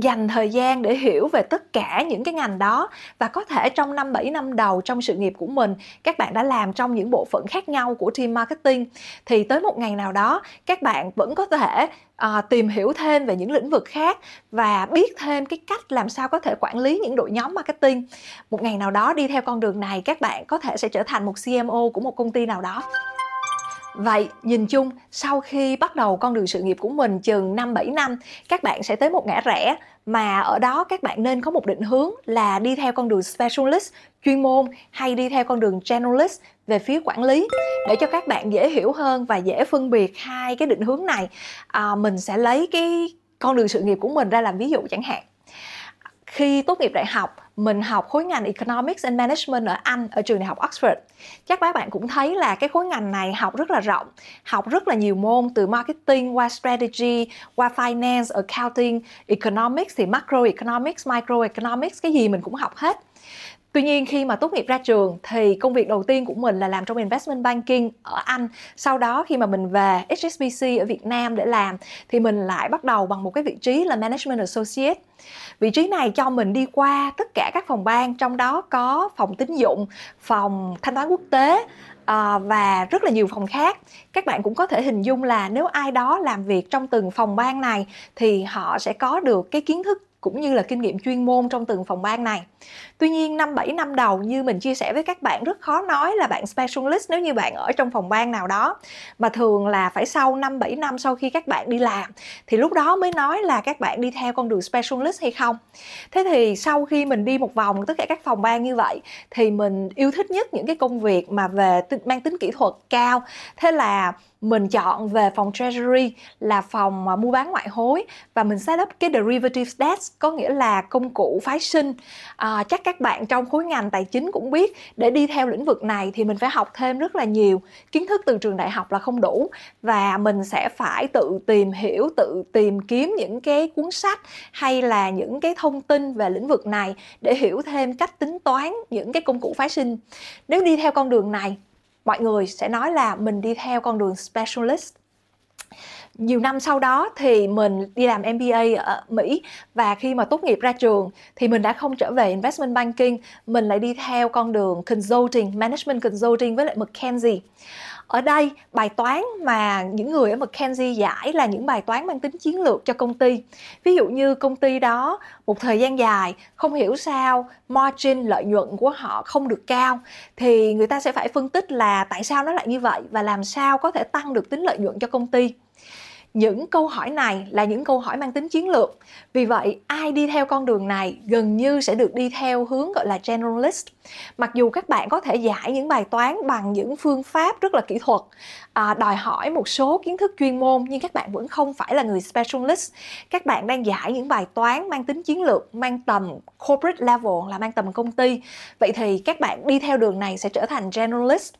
dành 0.00 0.28
thời 0.28 0.50
gian 0.50 0.82
để 0.82 0.94
hiểu 0.94 1.28
về 1.28 1.42
tất 1.42 1.72
cả 1.72 2.04
những 2.08 2.24
cái 2.24 2.34
ngành 2.34 2.58
đó. 2.58 2.88
Và 3.18 3.28
có 3.28 3.44
thể 3.44 3.68
trong 3.68 3.94
năm 3.94 4.12
7 4.12 4.30
năm 4.30 4.56
đầu 4.56 4.80
trong 4.80 5.02
sự 5.02 5.14
nghiệp 5.14 5.32
của 5.38 5.46
mình 5.46 5.74
các 6.04 6.18
bạn 6.18 6.34
đã 6.34 6.42
làm 6.42 6.72
trong 6.72 6.94
những 6.94 7.10
bộ 7.10 7.26
phận 7.30 7.46
khác 7.46 7.68
nhau 7.68 7.94
của 7.94 8.10
team 8.10 8.34
marketing. 8.34 8.86
Thì 9.26 9.44
tới 9.44 9.60
một 9.60 9.78
ngày 9.78 9.96
nào 9.96 10.12
đó 10.12 10.42
các 10.66 10.82
bạn 10.82 11.10
vẫn 11.16 11.34
có 11.34 11.46
thể 11.46 11.88
à, 12.16 12.40
tìm 12.40 12.68
hiểu 12.68 12.92
thêm 12.92 13.26
về 13.26 13.36
những 13.36 13.50
lĩnh 13.50 13.70
vực 13.70 13.84
khác 13.86 14.18
và 14.50 14.86
biết 14.86 15.14
thêm 15.18 15.46
cái 15.46 15.58
cách 15.66 15.92
làm 15.92 16.08
sao 16.08 16.28
có 16.28 16.38
thể 16.38 16.54
quản 16.60 16.78
lý 16.78 16.98
những 16.98 17.16
đội 17.16 17.30
nhóm 17.30 17.54
marketing. 17.54 18.06
Một 18.50 18.62
ngày 18.62 18.78
nào 18.78 18.90
đó 18.90 19.12
đi 19.12 19.28
theo 19.28 19.42
con 19.42 19.60
đường 19.60 19.80
này 19.80 20.02
các 20.04 20.20
bạn 20.20 20.44
có 20.44 20.58
thể 20.58 20.76
sẽ 20.76 20.88
trở 20.88 21.02
thành 21.02 21.26
một 21.26 21.34
CMO 21.44 21.88
của 21.94 22.00
một 22.00 22.16
công 22.16 22.32
ty 22.32 22.46
nào 22.46 22.60
đó. 22.60 22.82
Vậy, 23.94 24.28
nhìn 24.42 24.66
chung, 24.66 24.90
sau 25.10 25.40
khi 25.40 25.76
bắt 25.76 25.96
đầu 25.96 26.16
con 26.16 26.34
đường 26.34 26.46
sự 26.46 26.62
nghiệp 26.62 26.76
của 26.80 26.88
mình 26.88 27.18
chừng 27.18 27.56
5-7 27.56 27.94
năm, 27.94 28.16
các 28.48 28.62
bạn 28.62 28.82
sẽ 28.82 28.96
tới 28.96 29.10
một 29.10 29.26
ngã 29.26 29.40
rẽ 29.44 29.76
mà 30.06 30.40
ở 30.40 30.58
đó 30.58 30.84
các 30.84 31.02
bạn 31.02 31.22
nên 31.22 31.40
có 31.40 31.50
một 31.50 31.66
định 31.66 31.80
hướng 31.80 32.10
là 32.24 32.58
đi 32.58 32.76
theo 32.76 32.92
con 32.92 33.08
đường 33.08 33.22
specialist, 33.22 33.92
chuyên 34.24 34.42
môn 34.42 34.66
hay 34.90 35.14
đi 35.14 35.28
theo 35.28 35.44
con 35.44 35.60
đường 35.60 35.80
generalist 35.90 36.40
về 36.66 36.78
phía 36.78 37.00
quản 37.04 37.22
lý 37.22 37.48
để 37.88 37.96
cho 38.00 38.06
các 38.06 38.28
bạn 38.28 38.52
dễ 38.52 38.68
hiểu 38.68 38.92
hơn 38.92 39.24
và 39.24 39.36
dễ 39.36 39.64
phân 39.64 39.90
biệt 39.90 40.18
hai 40.18 40.56
cái 40.56 40.68
định 40.68 40.80
hướng 40.80 41.06
này. 41.06 41.28
À, 41.66 41.94
mình 41.94 42.18
sẽ 42.18 42.36
lấy 42.36 42.68
cái 42.72 43.08
con 43.38 43.56
đường 43.56 43.68
sự 43.68 43.80
nghiệp 43.80 43.98
của 44.00 44.08
mình 44.08 44.28
ra 44.28 44.40
làm 44.40 44.58
ví 44.58 44.70
dụ 44.70 44.80
chẳng 44.90 45.02
hạn 45.02 45.22
khi 46.42 46.62
tốt 46.62 46.80
nghiệp 46.80 46.92
đại 46.94 47.06
học, 47.06 47.36
mình 47.56 47.82
học 47.82 48.08
khối 48.08 48.24
ngành 48.24 48.44
Economics 48.44 49.04
and 49.04 49.18
Management 49.18 49.66
ở 49.66 49.76
Anh, 49.82 50.08
ở 50.12 50.22
trường 50.22 50.38
đại 50.38 50.46
học 50.46 50.58
Oxford 50.58 50.94
chắc 51.46 51.60
các 51.60 51.74
bạn 51.74 51.90
cũng 51.90 52.08
thấy 52.08 52.34
là 52.34 52.54
cái 52.54 52.68
khối 52.68 52.86
ngành 52.86 53.10
này 53.10 53.32
học 53.32 53.56
rất 53.56 53.70
là 53.70 53.80
rộng, 53.80 54.06
học 54.44 54.68
rất 54.68 54.88
là 54.88 54.94
nhiều 54.94 55.14
môn 55.14 55.48
từ 55.54 55.66
marketing 55.66 56.36
qua 56.36 56.48
strategy, 56.48 57.26
qua 57.54 57.70
finance, 57.76 58.24
accounting, 58.34 59.00
economics 59.26 59.94
thì 59.96 60.06
macroeconomics, 60.06 61.08
microeconomics, 61.08 62.02
cái 62.02 62.12
gì 62.12 62.28
mình 62.28 62.40
cũng 62.40 62.54
học 62.54 62.76
hết 62.76 62.96
Tuy 63.72 63.82
nhiên 63.82 64.06
khi 64.06 64.24
mà 64.24 64.36
tốt 64.36 64.52
nghiệp 64.52 64.64
ra 64.68 64.78
trường 64.78 65.18
thì 65.22 65.54
công 65.54 65.72
việc 65.72 65.88
đầu 65.88 66.02
tiên 66.02 66.24
của 66.24 66.34
mình 66.34 66.58
là 66.58 66.68
làm 66.68 66.84
trong 66.84 66.96
investment 66.96 67.42
banking 67.42 67.88
ở 68.02 68.22
Anh. 68.24 68.48
Sau 68.76 68.98
đó 68.98 69.24
khi 69.28 69.36
mà 69.36 69.46
mình 69.46 69.68
về 69.68 70.02
HSBC 70.10 70.66
ở 70.80 70.84
Việt 70.84 71.06
Nam 71.06 71.36
để 71.36 71.44
làm 71.46 71.76
thì 72.08 72.20
mình 72.20 72.46
lại 72.46 72.68
bắt 72.68 72.84
đầu 72.84 73.06
bằng 73.06 73.22
một 73.22 73.30
cái 73.30 73.44
vị 73.44 73.56
trí 73.60 73.84
là 73.84 73.96
management 73.96 74.38
associate. 74.38 75.00
Vị 75.62 75.70
trí 75.70 75.88
này 75.88 76.10
cho 76.10 76.30
mình 76.30 76.52
đi 76.52 76.66
qua 76.72 77.12
tất 77.16 77.34
cả 77.34 77.50
các 77.54 77.66
phòng 77.66 77.84
ban 77.84 78.14
trong 78.14 78.36
đó 78.36 78.60
có 78.60 79.08
phòng 79.16 79.34
tín 79.34 79.54
dụng, 79.54 79.86
phòng 80.20 80.76
thanh 80.82 80.94
toán 80.94 81.08
quốc 81.08 81.20
tế, 81.30 81.66
À, 82.04 82.38
và 82.38 82.84
rất 82.90 83.04
là 83.04 83.10
nhiều 83.10 83.26
phòng 83.26 83.46
khác. 83.46 83.78
Các 84.12 84.26
bạn 84.26 84.42
cũng 84.42 84.54
có 84.54 84.66
thể 84.66 84.82
hình 84.82 85.02
dung 85.02 85.22
là 85.22 85.48
nếu 85.48 85.66
ai 85.66 85.90
đó 85.90 86.18
làm 86.18 86.44
việc 86.44 86.70
trong 86.70 86.86
từng 86.86 87.10
phòng 87.10 87.36
ban 87.36 87.60
này 87.60 87.86
thì 88.16 88.42
họ 88.42 88.78
sẽ 88.78 88.92
có 88.92 89.20
được 89.20 89.50
cái 89.50 89.60
kiến 89.60 89.82
thức 89.82 90.02
cũng 90.22 90.40
như 90.40 90.54
là 90.54 90.62
kinh 90.62 90.80
nghiệm 90.80 90.98
chuyên 90.98 91.26
môn 91.26 91.48
trong 91.48 91.66
từng 91.66 91.84
phòng 91.84 92.02
ban 92.02 92.24
này. 92.24 92.42
Tuy 92.98 93.08
nhiên, 93.08 93.36
năm 93.36 93.54
7 93.54 93.72
năm 93.72 93.96
đầu, 93.96 94.18
như 94.18 94.42
mình 94.42 94.60
chia 94.60 94.74
sẻ 94.74 94.92
với 94.92 95.02
các 95.02 95.22
bạn, 95.22 95.44
rất 95.44 95.60
khó 95.60 95.82
nói 95.82 96.12
là 96.16 96.26
bạn 96.26 96.46
specialist 96.46 97.10
nếu 97.10 97.20
như 97.20 97.34
bạn 97.34 97.54
ở 97.54 97.72
trong 97.72 97.90
phòng 97.90 98.08
ban 98.08 98.30
nào 98.30 98.46
đó 98.46 98.76
mà 99.18 99.28
thường 99.28 99.66
là 99.66 99.90
phải 99.90 100.06
sau 100.06 100.36
5 100.36 100.58
7 100.58 100.76
năm 100.76 100.98
sau 100.98 101.16
khi 101.16 101.30
các 101.30 101.46
bạn 101.46 101.68
đi 101.68 101.78
làm, 101.78 102.10
thì 102.46 102.56
lúc 102.56 102.72
đó 102.72 102.96
mới 102.96 103.12
nói 103.16 103.42
là 103.42 103.60
các 103.60 103.80
bạn 103.80 104.00
đi 104.00 104.10
theo 104.10 104.32
con 104.32 104.48
đường 104.48 104.62
specialist 104.62 105.22
hay 105.22 105.30
không. 105.30 105.56
Thế 106.10 106.24
thì 106.24 106.56
sau 106.56 106.84
khi 106.84 107.04
mình 107.04 107.24
đi 107.24 107.38
một 107.38 107.54
vòng 107.54 107.86
tất 107.86 107.94
cả 107.98 108.06
các 108.08 108.24
phòng 108.24 108.42
ban 108.42 108.62
như 108.62 108.76
vậy, 108.76 109.00
thì 109.30 109.50
mình 109.50 109.88
yêu 109.94 110.10
thích 110.10 110.30
nhất 110.30 110.54
những 110.54 110.66
cái 110.66 110.76
công 110.76 111.00
việc 111.00 111.32
mà 111.32 111.48
về 111.48 111.80
mang 112.04 112.20
tính 112.20 112.36
kỹ 112.40 112.50
thuật 112.50 112.74
cao. 112.90 113.22
Thế 113.56 113.72
là 113.72 114.12
mình 114.42 114.68
chọn 114.68 115.08
về 115.08 115.30
phòng 115.34 115.52
treasury 115.52 116.14
là 116.40 116.60
phòng 116.60 117.08
à, 117.08 117.16
mua 117.16 117.30
bán 117.30 117.50
ngoại 117.50 117.68
hối 117.68 118.04
và 118.34 118.44
mình 118.44 118.58
set 118.58 118.80
up 118.80 118.88
cái 119.00 119.10
derivatives 119.12 119.76
desk 119.78 120.18
có 120.18 120.30
nghĩa 120.30 120.48
là 120.48 120.82
công 120.82 121.10
cụ 121.10 121.40
phái 121.44 121.58
sinh. 121.58 121.92
À, 122.36 122.64
chắc 122.68 122.84
các 122.84 123.00
bạn 123.00 123.26
trong 123.26 123.50
khối 123.50 123.64
ngành 123.64 123.90
tài 123.90 124.04
chính 124.04 124.32
cũng 124.32 124.50
biết 124.50 124.76
để 124.96 125.10
đi 125.10 125.26
theo 125.26 125.46
lĩnh 125.46 125.64
vực 125.64 125.82
này 125.84 126.10
thì 126.14 126.24
mình 126.24 126.38
phải 126.38 126.50
học 126.50 126.70
thêm 126.74 126.98
rất 126.98 127.16
là 127.16 127.24
nhiều. 127.24 127.62
Kiến 127.92 128.06
thức 128.06 128.20
từ 128.26 128.38
trường 128.38 128.56
đại 128.56 128.70
học 128.70 128.92
là 128.92 128.98
không 128.98 129.20
đủ 129.20 129.50
và 129.82 130.18
mình 130.18 130.44
sẽ 130.44 130.68
phải 130.76 131.06
tự 131.06 131.38
tìm 131.46 131.72
hiểu 131.72 132.08
tự 132.16 132.42
tìm 132.52 132.80
kiếm 132.80 133.14
những 133.18 133.40
cái 133.40 133.68
cuốn 133.76 133.90
sách 133.90 134.20
hay 134.52 134.82
là 134.82 135.10
những 135.10 135.40
cái 135.40 135.54
thông 135.58 135.80
tin 135.80 136.14
về 136.14 136.30
lĩnh 136.30 136.48
vực 136.48 136.66
này 136.66 136.94
để 137.20 137.34
hiểu 137.34 137.62
thêm 137.62 137.96
cách 137.96 138.18
tính 138.18 138.38
toán 138.44 138.72
những 138.90 139.12
cái 139.12 139.22
công 139.22 139.40
cụ 139.40 139.54
phái 139.56 139.68
sinh. 139.68 139.98
Nếu 140.48 140.64
đi 140.64 140.76
theo 140.76 140.92
con 140.92 141.08
đường 141.08 141.32
này 141.32 141.56
mọi 142.04 142.20
người 142.20 142.46
sẽ 142.46 142.68
nói 142.68 142.92
là 142.92 143.16
mình 143.16 143.40
đi 143.40 143.54
theo 143.54 143.80
con 143.80 143.98
đường 143.98 144.16
specialist. 144.16 144.94
Nhiều 146.18 146.40
năm 146.40 146.60
sau 146.60 146.78
đó 146.78 147.08
thì 147.16 147.48
mình 147.48 147.92
đi 147.94 148.06
làm 148.06 148.22
MBA 148.22 148.64
ở 148.78 149.02
Mỹ 149.08 149.42
và 149.74 149.94
khi 149.94 150.14
mà 150.14 150.24
tốt 150.24 150.44
nghiệp 150.44 150.58
ra 150.60 150.72
trường 150.72 151.10
thì 151.36 151.48
mình 151.48 151.62
đã 151.62 151.72
không 151.72 151.96
trở 151.96 152.10
về 152.12 152.30
investment 152.30 152.74
banking, 152.74 153.16
mình 153.46 153.68
lại 153.68 153.78
đi 153.78 153.94
theo 153.94 154.28
con 154.28 154.52
đường 154.52 154.82
consulting, 154.82 155.58
management 155.58 156.02
consulting 156.02 156.56
với 156.56 156.64
lại 156.64 156.76
McKinsey 156.76 157.42
ở 158.12 158.20
đây, 158.20 158.50
bài 158.72 158.88
toán 158.88 159.22
mà 159.42 159.82
những 159.82 160.10
người 160.10 160.30
ở 160.30 160.36
McKinsey 160.36 160.94
giải 160.94 161.32
là 161.32 161.46
những 161.46 161.66
bài 161.66 161.80
toán 161.80 162.06
mang 162.06 162.20
tính 162.20 162.38
chiến 162.38 162.60
lược 162.60 162.84
cho 162.84 162.94
công 162.94 163.14
ty. 163.14 163.42
Ví 163.84 163.94
dụ 163.94 164.06
như 164.08 164.34
công 164.34 164.56
ty 164.56 164.78
đó, 164.78 165.18
một 165.46 165.60
thời 165.60 165.80
gian 165.80 165.98
dài, 165.98 166.34
không 166.56 166.74
hiểu 166.74 166.96
sao 166.96 167.48
margin 167.68 168.22
lợi 168.22 168.44
nhuận 168.44 168.76
của 168.76 168.90
họ 168.90 169.22
không 169.26 169.48
được 169.48 169.66
cao, 169.66 170.00
thì 170.36 170.74
người 170.74 170.86
ta 170.86 171.00
sẽ 171.00 171.12
phải 171.12 171.28
phân 171.28 171.48
tích 171.48 171.72
là 171.72 172.04
tại 172.04 172.24
sao 172.24 172.44
nó 172.44 172.52
lại 172.52 172.68
như 172.68 172.80
vậy 172.80 173.00
và 173.10 173.22
làm 173.22 173.44
sao 173.44 173.78
có 173.78 173.90
thể 173.90 174.04
tăng 174.04 174.32
được 174.32 174.50
tính 174.50 174.60
lợi 174.62 174.78
nhuận 174.78 174.98
cho 174.98 175.06
công 175.06 175.26
ty 175.26 175.54
những 176.34 176.66
câu 176.66 176.86
hỏi 176.86 177.10
này 177.10 177.46
là 177.50 177.64
những 177.64 177.84
câu 177.84 178.00
hỏi 178.00 178.16
mang 178.16 178.32
tính 178.32 178.48
chiến 178.48 178.68
lược. 178.68 178.98
Vì 179.32 179.44
vậy 179.44 179.80
ai 179.86 180.12
đi 180.12 180.26
theo 180.26 180.46
con 180.46 180.64
đường 180.64 180.88
này 180.88 181.18
gần 181.26 181.56
như 181.56 181.80
sẽ 181.80 181.94
được 181.94 182.14
đi 182.14 182.30
theo 182.38 182.64
hướng 182.64 182.92
gọi 182.92 183.06
là 183.06 183.18
generalist. 183.26 183.86
Mặc 184.38 184.50
dù 184.54 184.70
các 184.70 184.88
bạn 184.88 185.08
có 185.08 185.20
thể 185.20 185.36
giải 185.36 185.72
những 185.72 185.88
bài 185.88 186.04
toán 186.04 186.36
bằng 186.46 186.72
những 186.72 186.96
phương 186.96 187.22
pháp 187.22 187.60
rất 187.60 187.74
là 187.74 187.80
kỹ 187.80 187.98
thuật 187.98 188.20
à, 188.72 188.94
đòi 188.94 189.16
hỏi 189.16 189.50
một 189.50 189.68
số 189.68 190.00
kiến 190.04 190.16
thức 190.16 190.34
chuyên 190.38 190.60
môn 190.60 190.84
nhưng 190.88 191.00
các 191.00 191.14
bạn 191.14 191.32
vẫn 191.32 191.48
không 191.48 191.74
phải 191.74 191.94
là 191.94 192.02
người 192.02 192.20
specialist. 192.20 192.92
Các 193.30 193.46
bạn 193.46 193.66
đang 193.66 193.86
giải 193.86 194.12
những 194.12 194.28
bài 194.28 194.46
toán 194.54 194.88
mang 194.88 195.04
tính 195.04 195.22
chiến 195.22 195.42
lược 195.42 195.74
mang 195.74 196.00
tầm 196.06 196.30
corporate 196.58 197.06
level 197.06 197.50
là 197.50 197.58
mang 197.58 197.72
tầm 197.72 197.92
công 197.92 198.12
ty. 198.12 198.40
Vậy 198.78 198.92
thì 198.94 199.18
các 199.18 199.40
bạn 199.40 199.66
đi 199.66 199.78
theo 199.78 199.96
đường 199.96 200.18
này 200.18 200.38
sẽ 200.38 200.48
trở 200.48 200.66
thành 200.66 200.90
generalist 200.94 201.54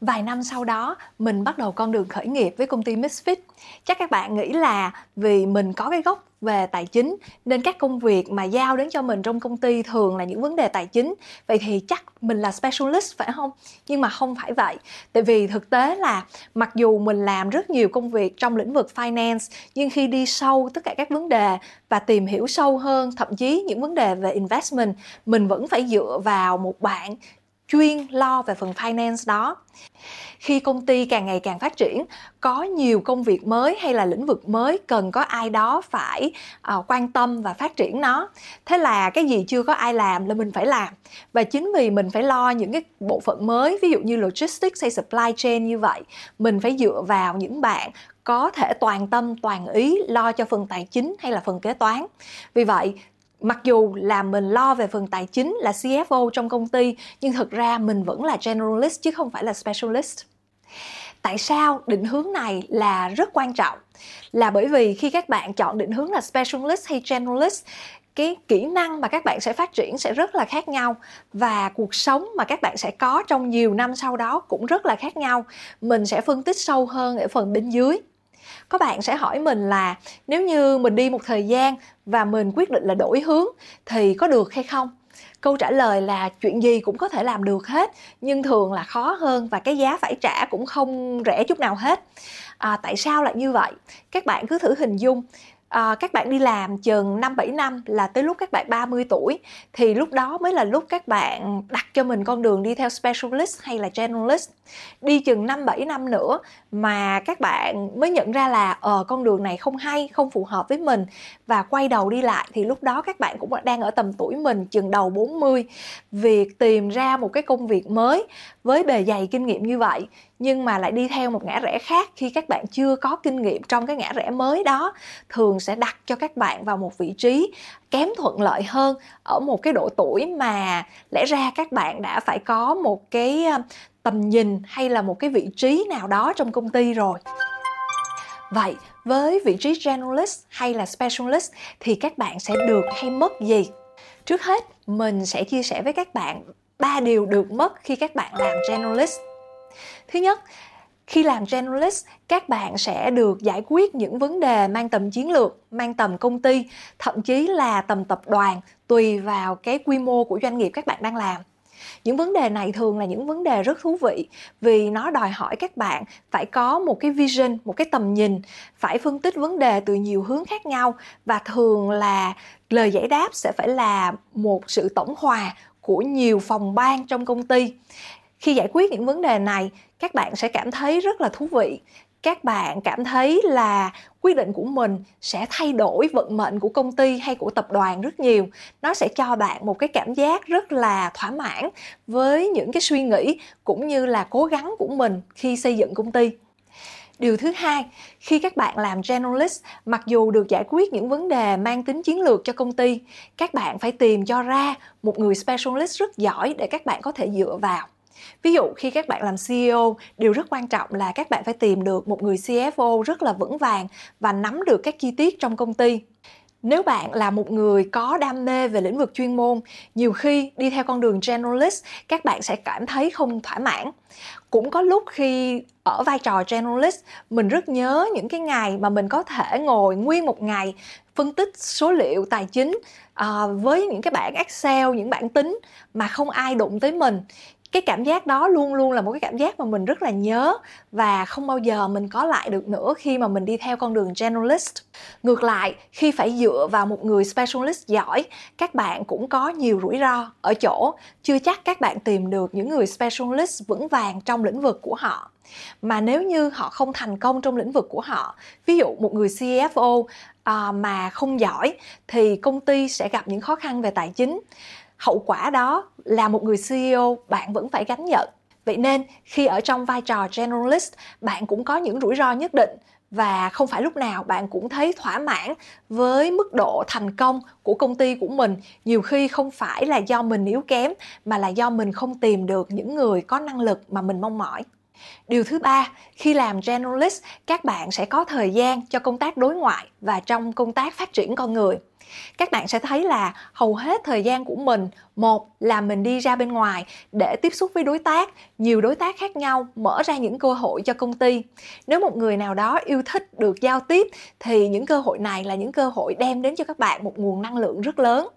vài 0.00 0.22
năm 0.22 0.42
sau 0.42 0.64
đó, 0.64 0.96
mình 1.18 1.44
bắt 1.44 1.58
đầu 1.58 1.72
con 1.72 1.92
đường 1.92 2.08
khởi 2.08 2.26
nghiệp 2.26 2.54
với 2.58 2.66
công 2.66 2.82
ty 2.82 2.96
Misfit. 2.96 3.36
Chắc 3.84 3.98
các 3.98 4.10
bạn 4.10 4.36
nghĩ 4.36 4.52
là 4.52 4.92
vì 5.16 5.46
mình 5.46 5.72
có 5.72 5.90
cái 5.90 6.02
gốc 6.02 6.24
về 6.40 6.66
tài 6.66 6.86
chính, 6.86 7.16
nên 7.44 7.62
các 7.62 7.78
công 7.78 7.98
việc 7.98 8.30
mà 8.30 8.44
giao 8.44 8.76
đến 8.76 8.88
cho 8.90 9.02
mình 9.02 9.22
trong 9.22 9.40
công 9.40 9.56
ty 9.56 9.82
thường 9.82 10.16
là 10.16 10.24
những 10.24 10.40
vấn 10.40 10.56
đề 10.56 10.68
tài 10.68 10.86
chính. 10.86 11.14
Vậy 11.46 11.58
thì 11.58 11.80
chắc 11.88 12.04
mình 12.20 12.40
là 12.40 12.52
specialist 12.52 13.16
phải 13.16 13.32
không? 13.34 13.50
Nhưng 13.86 14.00
mà 14.00 14.08
không 14.08 14.34
phải 14.42 14.52
vậy. 14.52 14.76
Tại 15.12 15.22
vì 15.22 15.46
thực 15.46 15.70
tế 15.70 15.96
là 15.96 16.24
mặc 16.54 16.70
dù 16.74 16.98
mình 16.98 17.24
làm 17.24 17.50
rất 17.50 17.70
nhiều 17.70 17.88
công 17.88 18.10
việc 18.10 18.36
trong 18.36 18.56
lĩnh 18.56 18.72
vực 18.72 18.90
finance, 18.94 19.52
nhưng 19.74 19.90
khi 19.90 20.06
đi 20.06 20.26
sâu 20.26 20.70
tất 20.74 20.84
cả 20.84 20.94
các 20.96 21.10
vấn 21.10 21.28
đề 21.28 21.58
và 21.88 21.98
tìm 21.98 22.26
hiểu 22.26 22.46
sâu 22.46 22.78
hơn, 22.78 23.10
thậm 23.16 23.36
chí 23.36 23.64
những 23.68 23.80
vấn 23.80 23.94
đề 23.94 24.14
về 24.14 24.32
investment, 24.32 24.94
mình 25.26 25.48
vẫn 25.48 25.68
phải 25.68 25.86
dựa 25.86 26.18
vào 26.24 26.58
một 26.58 26.80
bạn 26.80 27.16
chuyên 27.68 28.06
lo 28.10 28.42
về 28.42 28.54
phần 28.54 28.72
finance 28.72 29.24
đó 29.26 29.56
khi 30.40 30.60
công 30.60 30.86
ty 30.86 31.04
càng 31.04 31.26
ngày 31.26 31.40
càng 31.40 31.58
phát 31.58 31.76
triển 31.76 32.04
có 32.40 32.62
nhiều 32.62 33.00
công 33.00 33.22
việc 33.22 33.46
mới 33.46 33.76
hay 33.80 33.94
là 33.94 34.04
lĩnh 34.04 34.26
vực 34.26 34.48
mới 34.48 34.78
cần 34.86 35.10
có 35.10 35.20
ai 35.20 35.50
đó 35.50 35.80
phải 35.90 36.32
uh, 36.74 36.84
quan 36.88 37.12
tâm 37.12 37.42
và 37.42 37.54
phát 37.54 37.76
triển 37.76 38.00
nó. 38.00 38.28
Thế 38.66 38.78
là 38.78 39.10
cái 39.10 39.24
gì 39.24 39.44
chưa 39.48 39.62
có 39.62 39.72
ai 39.72 39.94
làm 39.94 40.26
là 40.26 40.34
mình 40.34 40.52
phải 40.52 40.66
làm. 40.66 40.88
Và 41.32 41.42
chính 41.42 41.72
vì 41.76 41.90
mình 41.90 42.10
phải 42.10 42.22
lo 42.22 42.50
những 42.50 42.72
cái 42.72 42.82
bộ 43.00 43.20
phận 43.20 43.46
mới 43.46 43.78
ví 43.82 43.90
dụ 43.90 43.98
như 43.98 44.16
logistics 44.16 44.82
hay 44.82 44.90
supply 44.90 45.32
chain 45.36 45.66
như 45.66 45.78
vậy 45.78 46.00
mình 46.38 46.60
phải 46.60 46.76
dựa 46.78 47.02
vào 47.06 47.34
những 47.36 47.60
bạn 47.60 47.90
có 48.24 48.50
thể 48.50 48.72
toàn 48.80 49.06
tâm 49.06 49.36
toàn 49.36 49.66
ý 49.66 49.98
lo 50.08 50.32
cho 50.32 50.44
phần 50.44 50.66
tài 50.66 50.86
chính 50.90 51.14
hay 51.18 51.32
là 51.32 51.42
phần 51.44 51.60
kế 51.60 51.74
toán. 51.74 52.06
Vì 52.54 52.64
vậy 52.64 52.94
mặc 53.40 53.58
dù 53.64 53.94
là 53.94 54.22
mình 54.22 54.50
lo 54.50 54.74
về 54.74 54.86
phần 54.86 55.06
tài 55.06 55.26
chính, 55.26 55.56
là 55.60 55.70
CFO 55.72 56.30
trong 56.30 56.48
công 56.48 56.68
ty, 56.68 56.96
nhưng 57.20 57.32
thực 57.32 57.50
ra 57.50 57.78
mình 57.78 58.02
vẫn 58.02 58.24
là 58.24 58.36
generalist 58.44 59.02
chứ 59.02 59.10
không 59.10 59.30
phải 59.30 59.44
là 59.44 59.52
specialist. 59.52 60.24
Tại 61.22 61.38
sao 61.38 61.82
định 61.86 62.04
hướng 62.04 62.32
này 62.32 62.62
là 62.68 63.08
rất 63.08 63.30
quan 63.32 63.52
trọng? 63.52 63.78
Là 64.32 64.50
bởi 64.50 64.68
vì 64.68 64.94
khi 64.94 65.10
các 65.10 65.28
bạn 65.28 65.52
chọn 65.52 65.78
định 65.78 65.92
hướng 65.92 66.10
là 66.10 66.20
specialist 66.20 66.86
hay 66.88 67.02
generalist, 67.10 67.64
cái 68.14 68.36
kỹ 68.48 68.64
năng 68.64 69.00
mà 69.00 69.08
các 69.08 69.24
bạn 69.24 69.40
sẽ 69.40 69.52
phát 69.52 69.72
triển 69.72 69.98
sẽ 69.98 70.12
rất 70.12 70.34
là 70.34 70.44
khác 70.44 70.68
nhau 70.68 70.96
và 71.32 71.68
cuộc 71.68 71.94
sống 71.94 72.28
mà 72.36 72.44
các 72.44 72.62
bạn 72.62 72.76
sẽ 72.76 72.90
có 72.90 73.22
trong 73.26 73.50
nhiều 73.50 73.74
năm 73.74 73.96
sau 73.96 74.16
đó 74.16 74.40
cũng 74.40 74.66
rất 74.66 74.86
là 74.86 74.96
khác 74.96 75.16
nhau. 75.16 75.44
Mình 75.80 76.06
sẽ 76.06 76.20
phân 76.20 76.42
tích 76.42 76.56
sâu 76.56 76.86
hơn 76.86 77.18
ở 77.18 77.28
phần 77.28 77.52
bên 77.52 77.70
dưới 77.70 77.98
có 78.68 78.78
bạn 78.78 79.02
sẽ 79.02 79.16
hỏi 79.16 79.38
mình 79.38 79.68
là 79.68 79.94
nếu 80.26 80.42
như 80.42 80.78
mình 80.78 80.94
đi 80.94 81.10
một 81.10 81.20
thời 81.24 81.46
gian 81.46 81.76
và 82.06 82.24
mình 82.24 82.52
quyết 82.56 82.70
định 82.70 82.84
là 82.84 82.94
đổi 82.94 83.20
hướng 83.20 83.46
thì 83.86 84.14
có 84.14 84.28
được 84.28 84.52
hay 84.52 84.64
không? 84.64 84.90
Câu 85.40 85.56
trả 85.56 85.70
lời 85.70 86.02
là 86.02 86.28
chuyện 86.28 86.62
gì 86.62 86.80
cũng 86.80 86.96
có 86.96 87.08
thể 87.08 87.22
làm 87.22 87.44
được 87.44 87.66
hết 87.66 87.90
nhưng 88.20 88.42
thường 88.42 88.72
là 88.72 88.82
khó 88.82 89.12
hơn 89.12 89.48
và 89.48 89.60
cái 89.60 89.78
giá 89.78 89.96
phải 89.96 90.14
trả 90.20 90.44
cũng 90.50 90.66
không 90.66 91.22
rẻ 91.26 91.44
chút 91.44 91.58
nào 91.58 91.74
hết. 91.74 92.04
À, 92.58 92.78
tại 92.82 92.96
sao 92.96 93.22
lại 93.22 93.34
như 93.36 93.52
vậy? 93.52 93.72
Các 94.10 94.26
bạn 94.26 94.46
cứ 94.46 94.58
thử 94.58 94.74
hình 94.78 94.96
dung 94.96 95.22
à, 95.70 95.94
các 96.00 96.12
bạn 96.12 96.30
đi 96.30 96.38
làm 96.38 96.78
chừng 96.78 97.20
5 97.20 97.36
7 97.36 97.46
năm 97.46 97.82
là 97.86 98.06
tới 98.06 98.24
lúc 98.24 98.36
các 98.38 98.52
bạn 98.52 98.66
30 98.68 99.04
tuổi 99.08 99.38
thì 99.72 99.94
lúc 99.94 100.12
đó 100.12 100.38
mới 100.38 100.52
là 100.52 100.64
lúc 100.64 100.84
các 100.88 101.08
bạn 101.08 101.62
đặt 101.68 101.86
cho 101.94 102.04
mình 102.04 102.24
con 102.24 102.42
đường 102.42 102.62
đi 102.62 102.74
theo 102.74 102.88
specialist 102.88 103.60
hay 103.62 103.78
là 103.78 103.88
generalist. 103.94 104.50
Đi 105.00 105.20
chừng 105.20 105.46
5 105.46 105.66
7 105.66 105.84
năm 105.84 106.10
nữa 106.10 106.38
mà 106.72 107.20
các 107.20 107.40
bạn 107.40 108.00
mới 108.00 108.10
nhận 108.10 108.32
ra 108.32 108.48
là 108.48 108.72
ờ 108.80 109.04
con 109.08 109.24
đường 109.24 109.42
này 109.42 109.56
không 109.56 109.76
hay, 109.76 110.08
không 110.08 110.30
phù 110.30 110.44
hợp 110.44 110.68
với 110.68 110.78
mình 110.78 111.06
và 111.46 111.62
quay 111.62 111.88
đầu 111.88 112.10
đi 112.10 112.22
lại 112.22 112.48
thì 112.52 112.64
lúc 112.64 112.82
đó 112.82 113.02
các 113.02 113.20
bạn 113.20 113.36
cũng 113.38 113.50
đang 113.64 113.80
ở 113.80 113.90
tầm 113.90 114.12
tuổi 114.12 114.36
mình 114.36 114.66
chừng 114.66 114.90
đầu 114.90 115.10
40. 115.10 115.64
Việc 116.12 116.58
tìm 116.58 116.88
ra 116.88 117.16
một 117.16 117.28
cái 117.28 117.42
công 117.42 117.66
việc 117.66 117.90
mới 117.90 118.26
với 118.64 118.82
bề 118.82 119.04
dày 119.04 119.28
kinh 119.30 119.46
nghiệm 119.46 119.62
như 119.62 119.78
vậy, 119.78 120.06
nhưng 120.38 120.64
mà 120.64 120.78
lại 120.78 120.92
đi 120.92 121.08
theo 121.08 121.30
một 121.30 121.44
ngã 121.44 121.60
rẽ 121.62 121.78
khác 121.78 122.10
khi 122.16 122.30
các 122.30 122.48
bạn 122.48 122.64
chưa 122.66 122.96
có 122.96 123.16
kinh 123.16 123.42
nghiệm 123.42 123.62
trong 123.62 123.86
cái 123.86 123.96
ngã 123.96 124.12
rẽ 124.14 124.30
mới 124.30 124.64
đó, 124.64 124.92
thường 125.28 125.60
sẽ 125.60 125.76
đặt 125.76 125.96
cho 126.06 126.16
các 126.16 126.36
bạn 126.36 126.64
vào 126.64 126.76
một 126.76 126.98
vị 126.98 127.14
trí 127.18 127.52
kém 127.90 128.08
thuận 128.16 128.40
lợi 128.40 128.62
hơn 128.62 128.96
ở 129.22 129.40
một 129.40 129.62
cái 129.62 129.72
độ 129.72 129.88
tuổi 129.96 130.26
mà 130.26 130.86
lẽ 131.10 131.24
ra 131.24 131.50
các 131.54 131.72
bạn 131.72 132.02
đã 132.02 132.20
phải 132.20 132.38
có 132.38 132.74
một 132.74 133.10
cái 133.10 133.44
ờ, 133.44 133.62
tầm 134.02 134.20
nhìn 134.20 134.62
hay 134.64 134.88
là 134.88 135.02
một 135.02 135.18
cái 135.18 135.30
vị 135.30 135.48
trí 135.56 135.86
nào 135.88 136.06
đó 136.06 136.32
trong 136.36 136.52
công 136.52 136.68
ty 136.68 136.94
rồi. 136.94 137.18
Vậy 138.50 138.74
với 139.04 139.40
vị 139.44 139.56
trí 139.60 139.80
generalist 139.84 140.44
hay 140.48 140.74
là 140.74 140.86
specialist 140.86 141.52
thì 141.80 141.94
các 141.94 142.18
bạn 142.18 142.40
sẽ 142.40 142.54
được 142.68 142.84
hay 142.94 143.10
mất 143.10 143.32
gì? 143.40 143.70
Trước 144.24 144.42
hết, 144.42 144.64
mình 144.86 145.26
sẽ 145.26 145.44
chia 145.44 145.62
sẻ 145.62 145.82
với 145.82 145.92
các 145.92 146.14
bạn 146.14 146.42
ba 146.80 147.00
điều 147.00 147.26
được 147.26 147.50
mất 147.50 147.72
khi 147.84 147.96
các 147.96 148.14
bạn 148.14 148.34
làm 148.34 148.56
generalist. 148.68 149.20
Thứ 150.08 150.18
nhất, 150.18 150.40
khi 151.06 151.22
làm 151.22 151.44
generalist, 151.50 152.06
các 152.28 152.48
bạn 152.48 152.78
sẽ 152.78 153.10
được 153.10 153.42
giải 153.42 153.62
quyết 153.66 153.94
những 153.94 154.18
vấn 154.18 154.40
đề 154.40 154.68
mang 154.68 154.88
tầm 154.88 155.10
chiến 155.10 155.30
lược, 155.30 155.58
mang 155.70 155.94
tầm 155.94 156.18
công 156.18 156.42
ty, 156.42 156.64
thậm 156.98 157.22
chí 157.22 157.46
là 157.46 157.80
tầm 157.80 158.04
tập 158.04 158.20
đoàn, 158.26 158.60
tùy 158.86 159.18
vào 159.18 159.54
cái 159.54 159.78
quy 159.78 159.98
mô 159.98 160.24
của 160.24 160.38
doanh 160.42 160.58
nghiệp 160.58 160.70
các 160.70 160.86
bạn 160.86 160.98
đang 161.02 161.16
làm. 161.16 161.36
Những 162.04 162.16
vấn 162.16 162.32
đề 162.32 162.48
này 162.48 162.72
thường 162.72 162.98
là 162.98 163.04
những 163.04 163.26
vấn 163.26 163.44
đề 163.44 163.62
rất 163.62 163.80
thú 163.80 163.98
vị 164.02 164.28
vì 164.60 164.90
nó 164.90 165.10
đòi 165.10 165.30
hỏi 165.30 165.56
các 165.56 165.76
bạn 165.76 166.04
phải 166.30 166.46
có 166.46 166.78
một 166.78 167.00
cái 167.00 167.10
vision, 167.10 167.58
một 167.64 167.72
cái 167.72 167.86
tầm 167.92 168.14
nhìn, 168.14 168.40
phải 168.76 168.98
phân 168.98 169.18
tích 169.18 169.34
vấn 169.34 169.58
đề 169.58 169.80
từ 169.80 169.94
nhiều 169.94 170.22
hướng 170.22 170.44
khác 170.44 170.66
nhau 170.66 170.94
và 171.26 171.38
thường 171.38 171.90
là 171.90 172.34
lời 172.70 172.90
giải 172.90 173.08
đáp 173.08 173.28
sẽ 173.32 173.52
phải 173.56 173.68
là 173.68 174.12
một 174.34 174.70
sự 174.70 174.88
tổng 174.88 175.14
hòa 175.18 175.56
của 175.90 176.02
nhiều 176.02 176.38
phòng 176.38 176.74
ban 176.74 177.06
trong 177.06 177.24
công 177.24 177.42
ty. 177.42 177.72
Khi 178.38 178.54
giải 178.54 178.68
quyết 178.72 178.90
những 178.92 179.06
vấn 179.06 179.22
đề 179.22 179.38
này, 179.38 179.70
các 179.98 180.14
bạn 180.14 180.36
sẽ 180.36 180.48
cảm 180.48 180.70
thấy 180.70 181.00
rất 181.00 181.20
là 181.20 181.28
thú 181.32 181.48
vị. 181.52 181.80
Các 182.22 182.44
bạn 182.44 182.80
cảm 182.80 183.04
thấy 183.04 183.40
là 183.44 183.92
quyết 184.20 184.36
định 184.36 184.52
của 184.52 184.64
mình 184.64 184.98
sẽ 185.20 185.46
thay 185.50 185.72
đổi 185.72 186.08
vận 186.12 186.36
mệnh 186.36 186.60
của 186.60 186.68
công 186.68 186.92
ty 186.92 187.18
hay 187.18 187.34
của 187.34 187.50
tập 187.50 187.72
đoàn 187.72 188.00
rất 188.00 188.20
nhiều. 188.20 188.46
Nó 188.82 188.94
sẽ 188.94 189.08
cho 189.08 189.36
bạn 189.36 189.66
một 189.66 189.78
cái 189.78 189.88
cảm 189.88 190.14
giác 190.14 190.46
rất 190.46 190.72
là 190.72 191.10
thỏa 191.14 191.30
mãn 191.30 191.68
với 192.06 192.48
những 192.48 192.72
cái 192.72 192.80
suy 192.80 193.02
nghĩ 193.02 193.38
cũng 193.64 193.86
như 193.86 194.06
là 194.06 194.26
cố 194.30 194.44
gắng 194.44 194.74
của 194.78 194.88
mình 194.88 195.20
khi 195.34 195.56
xây 195.56 195.76
dựng 195.76 195.94
công 195.94 196.12
ty 196.12 196.30
điều 197.20 197.36
thứ 197.36 197.52
hai, 197.56 197.86
khi 198.20 198.38
các 198.38 198.56
bạn 198.56 198.78
làm 198.78 199.00
generalist 199.08 199.62
mặc 199.86 200.02
dù 200.06 200.30
được 200.30 200.48
giải 200.48 200.64
quyết 200.68 200.92
những 200.92 201.08
vấn 201.08 201.28
đề 201.28 201.56
mang 201.56 201.82
tính 201.82 202.02
chiến 202.02 202.20
lược 202.20 202.44
cho 202.44 202.52
công 202.52 202.72
ty, 202.72 203.00
các 203.36 203.54
bạn 203.54 203.78
phải 203.78 203.92
tìm 203.92 204.24
cho 204.24 204.42
ra 204.42 204.74
một 205.02 205.18
người 205.18 205.34
specialist 205.34 205.98
rất 205.98 206.16
giỏi 206.16 206.54
để 206.58 206.66
các 206.66 206.86
bạn 206.86 207.02
có 207.02 207.12
thể 207.12 207.30
dựa 207.30 207.58
vào. 207.62 207.86
Ví 208.42 208.52
dụ, 208.52 208.62
khi 208.76 208.90
các 208.90 209.08
bạn 209.08 209.22
làm 209.22 209.34
ceo 209.48 209.96
điều 210.18 210.32
rất 210.32 210.46
quan 210.50 210.68
trọng 210.68 210.94
là 210.94 211.12
các 211.14 211.30
bạn 211.30 211.44
phải 211.44 211.54
tìm 211.54 211.84
được 211.84 212.08
một 212.08 212.22
người 212.22 212.36
cfo 212.36 213.02
rất 213.02 213.22
là 213.22 213.32
vững 213.32 213.58
vàng 213.58 213.86
và 214.20 214.32
nắm 214.32 214.64
được 214.66 214.80
các 214.82 214.98
chi 214.98 215.10
tiết 215.10 215.40
trong 215.40 215.56
công 215.56 215.74
ty 215.74 216.00
nếu 216.62 216.82
bạn 216.82 217.14
là 217.14 217.30
một 217.30 217.50
người 217.50 217.88
có 217.92 218.18
đam 218.18 218.44
mê 218.44 218.68
về 218.68 218.80
lĩnh 218.80 218.98
vực 218.98 219.14
chuyên 219.14 219.36
môn 219.36 219.60
nhiều 219.94 220.12
khi 220.12 220.50
đi 220.56 220.70
theo 220.70 220.84
con 220.84 221.00
đường 221.00 221.20
generalist 221.26 221.84
các 222.08 222.24
bạn 222.24 222.42
sẽ 222.42 222.56
cảm 222.56 222.86
thấy 222.86 223.10
không 223.10 223.40
thỏa 223.40 223.58
mãn. 223.58 223.90
Cũng 224.50 224.70
có 224.70 224.82
lúc 224.82 225.04
khi 225.10 225.62
ở 225.82 226.02
vai 226.02 226.18
trò 226.18 226.42
generalist 226.48 227.04
mình 227.30 227.48
rất 227.48 227.68
nhớ 227.68 228.06
những 228.14 228.28
cái 228.28 228.40
ngày 228.40 228.76
mà 228.76 228.88
mình 228.88 229.08
có 229.08 229.22
thể 229.22 229.58
ngồi 229.58 229.96
nguyên 229.96 230.26
một 230.26 230.42
ngày 230.42 230.74
phân 231.14 231.32
tích 231.32 231.52
số 231.56 231.92
liệu 231.92 232.24
tài 232.30 232.46
chính 232.52 232.78
uh, 233.20 233.26
với 233.62 233.86
những 233.86 234.02
cái 234.02 234.12
bảng 234.12 234.34
excel 234.34 234.94
những 234.94 235.10
bảng 235.10 235.28
tính 235.28 235.58
mà 235.94 236.08
không 236.08 236.30
ai 236.30 236.54
đụng 236.54 236.80
tới 236.80 236.92
mình 236.92 237.20
cái 237.72 237.82
cảm 237.82 238.04
giác 238.04 238.26
đó 238.26 238.48
luôn 238.48 238.74
luôn 238.74 238.92
là 238.92 239.00
một 239.00 239.12
cái 239.12 239.20
cảm 239.20 239.36
giác 239.36 239.60
mà 239.60 239.64
mình 239.64 239.84
rất 239.84 240.02
là 240.02 240.10
nhớ 240.10 240.54
và 240.92 241.24
không 241.24 241.46
bao 241.46 241.58
giờ 241.58 241.88
mình 241.88 242.08
có 242.08 242.24
lại 242.24 242.50
được 242.50 242.68
nữa 242.68 242.94
khi 242.98 243.18
mà 243.18 243.28
mình 243.28 243.44
đi 243.44 243.56
theo 243.56 243.76
con 243.76 243.94
đường 243.94 244.12
generalist. 244.20 244.74
Ngược 245.22 245.42
lại 245.42 245.74
khi 245.92 246.10
phải 246.10 246.36
dựa 246.38 246.68
vào 246.70 246.86
một 246.86 247.04
người 247.04 247.24
specialist 247.24 247.86
giỏi 247.86 248.24
các 248.58 248.74
bạn 248.74 249.04
cũng 249.04 249.28
có 249.28 249.48
nhiều 249.48 249.80
rủi 249.82 249.98
ro 250.00 250.32
ở 250.40 250.54
chỗ 250.54 250.94
chưa 251.22 251.38
chắc 251.38 251.64
các 251.64 251.80
bạn 251.80 252.00
tìm 252.00 252.30
được 252.30 252.54
những 252.54 252.68
người 252.68 252.86
specialist 252.86 253.62
vững 253.66 253.88
vàng 253.88 254.20
trong 254.20 254.44
lĩnh 254.44 254.60
vực 254.60 254.78
của 254.82 254.94
họ. 254.94 255.30
Mà 255.82 256.00
nếu 256.00 256.22
như 256.22 256.48
họ 256.48 256.68
không 256.68 256.92
thành 256.92 257.18
công 257.18 257.40
trong 257.40 257.56
lĩnh 257.56 257.72
vực 257.72 257.86
của 257.90 258.00
họ 258.00 258.34
ví 258.66 258.76
dụ 258.76 258.96
một 258.98 259.14
người 259.14 259.28
cfo 259.28 260.04
à, 260.44 260.54
ờ, 260.54 260.72
mà 260.72 261.10
không 261.10 261.40
giỏi 261.40 261.74
thì 262.08 262.36
công 262.36 262.60
ty 262.60 262.88
sẽ 262.88 263.08
gặp 263.08 263.28
những 263.28 263.40
khó 263.40 263.56
khăn 263.56 263.82
về 263.82 263.90
tài 263.90 264.08
chính 264.08 264.40
hậu 265.00 265.22
quả 265.26 265.50
đó 265.50 265.90
là 266.04 266.28
một 266.28 266.44
người 266.44 266.56
CEO 266.68 267.18
bạn 267.28 267.52
vẫn 267.52 267.68
phải 267.68 267.84
gánh 267.84 268.04
nhận. 268.04 268.28
Vậy 268.64 268.76
nên 268.76 269.04
khi 269.24 269.46
ở 269.46 269.60
trong 269.60 269.84
vai 269.84 270.02
trò 270.02 270.28
generalist, 270.36 270.92
bạn 271.20 271.46
cũng 271.46 271.64
có 271.64 271.76
những 271.76 272.00
rủi 272.00 272.16
ro 272.16 272.32
nhất 272.32 272.54
định. 272.54 272.70
Và 273.10 273.48
không 273.48 273.66
phải 273.66 273.82
lúc 273.82 273.96
nào 273.96 274.22
bạn 274.22 274.48
cũng 274.48 274.68
thấy 274.68 274.92
thỏa 274.96 275.18
mãn 275.18 275.54
với 275.88 276.30
mức 276.30 276.52
độ 276.52 276.84
thành 276.88 277.16
công 277.16 277.40
của 277.62 277.74
công 277.74 277.94
ty 277.94 278.14
của 278.14 278.28
mình. 278.28 278.56
Nhiều 278.84 279.02
khi 279.02 279.28
không 279.28 279.50
phải 279.50 279.86
là 279.86 279.96
do 279.96 280.22
mình 280.22 280.44
yếu 280.44 280.60
kém 280.60 280.92
mà 281.24 281.38
là 281.38 281.48
do 281.48 281.70
mình 281.70 281.92
không 281.92 282.18
tìm 282.18 282.46
được 282.46 282.68
những 282.70 282.94
người 282.94 283.20
có 283.20 283.38
năng 283.38 283.60
lực 283.60 283.92
mà 283.92 284.02
mình 284.02 284.20
mong 284.20 284.38
mỏi. 284.38 284.62
Điều 285.28 285.44
thứ 285.44 285.58
ba 285.58 285.90
khi 286.12 286.34
làm 286.34 286.60
generalist 286.66 287.22
các 287.46 287.64
bạn 287.64 287.90
sẽ 287.90 288.04
có 288.04 288.24
thời 288.24 288.50
gian 288.50 288.86
cho 288.86 288.98
công 288.98 289.18
tác 289.18 289.36
đối 289.36 289.54
ngoại 289.54 289.86
và 290.00 290.20
trong 290.20 290.52
công 290.52 290.72
tác 290.72 290.94
phát 290.94 291.12
triển 291.12 291.34
con 291.34 291.52
người 291.52 291.78
các 292.38 292.50
bạn 292.50 292.68
sẽ 292.68 292.78
thấy 292.78 293.02
là 293.02 293.34
hầu 293.52 293.74
hết 293.74 294.00
thời 294.04 294.22
gian 294.22 294.44
của 294.44 294.56
mình, 294.56 294.88
một 295.16 295.48
là 295.60 295.80
mình 295.80 296.02
đi 296.02 296.18
ra 296.18 296.36
bên 296.36 296.48
ngoài 296.52 296.84
để 297.12 297.36
tiếp 297.42 297.54
xúc 297.54 297.70
với 297.74 297.84
đối 297.84 297.98
tác, 297.98 298.30
nhiều 298.58 298.80
đối 298.80 298.94
tác 298.94 299.18
khác 299.18 299.36
nhau 299.36 299.66
mở 299.76 300.02
ra 300.02 300.16
những 300.16 300.38
cơ 300.38 300.52
hội 300.52 300.82
cho 300.82 300.94
công 300.94 301.14
ty. 301.14 301.42
Nếu 301.86 302.00
một 302.00 302.16
người 302.16 302.36
nào 302.36 302.54
đó 302.54 302.78
yêu 302.84 303.02
thích 303.06 303.38
được 303.38 303.60
giao 303.60 303.80
tiếp 303.80 304.06
thì 304.40 304.68
những 304.68 304.86
cơ 304.86 305.00
hội 305.00 305.18
này 305.18 305.44
là 305.44 305.54
những 305.54 305.72
cơ 305.72 305.88
hội 305.88 306.14
đem 306.14 306.42
đến 306.42 306.56
cho 306.56 306.64
các 306.64 306.78
bạn 306.78 307.04
một 307.04 307.18
nguồn 307.18 307.42
năng 307.42 307.56
lượng 307.56 307.80
rất 307.80 307.98
lớn 307.98 308.28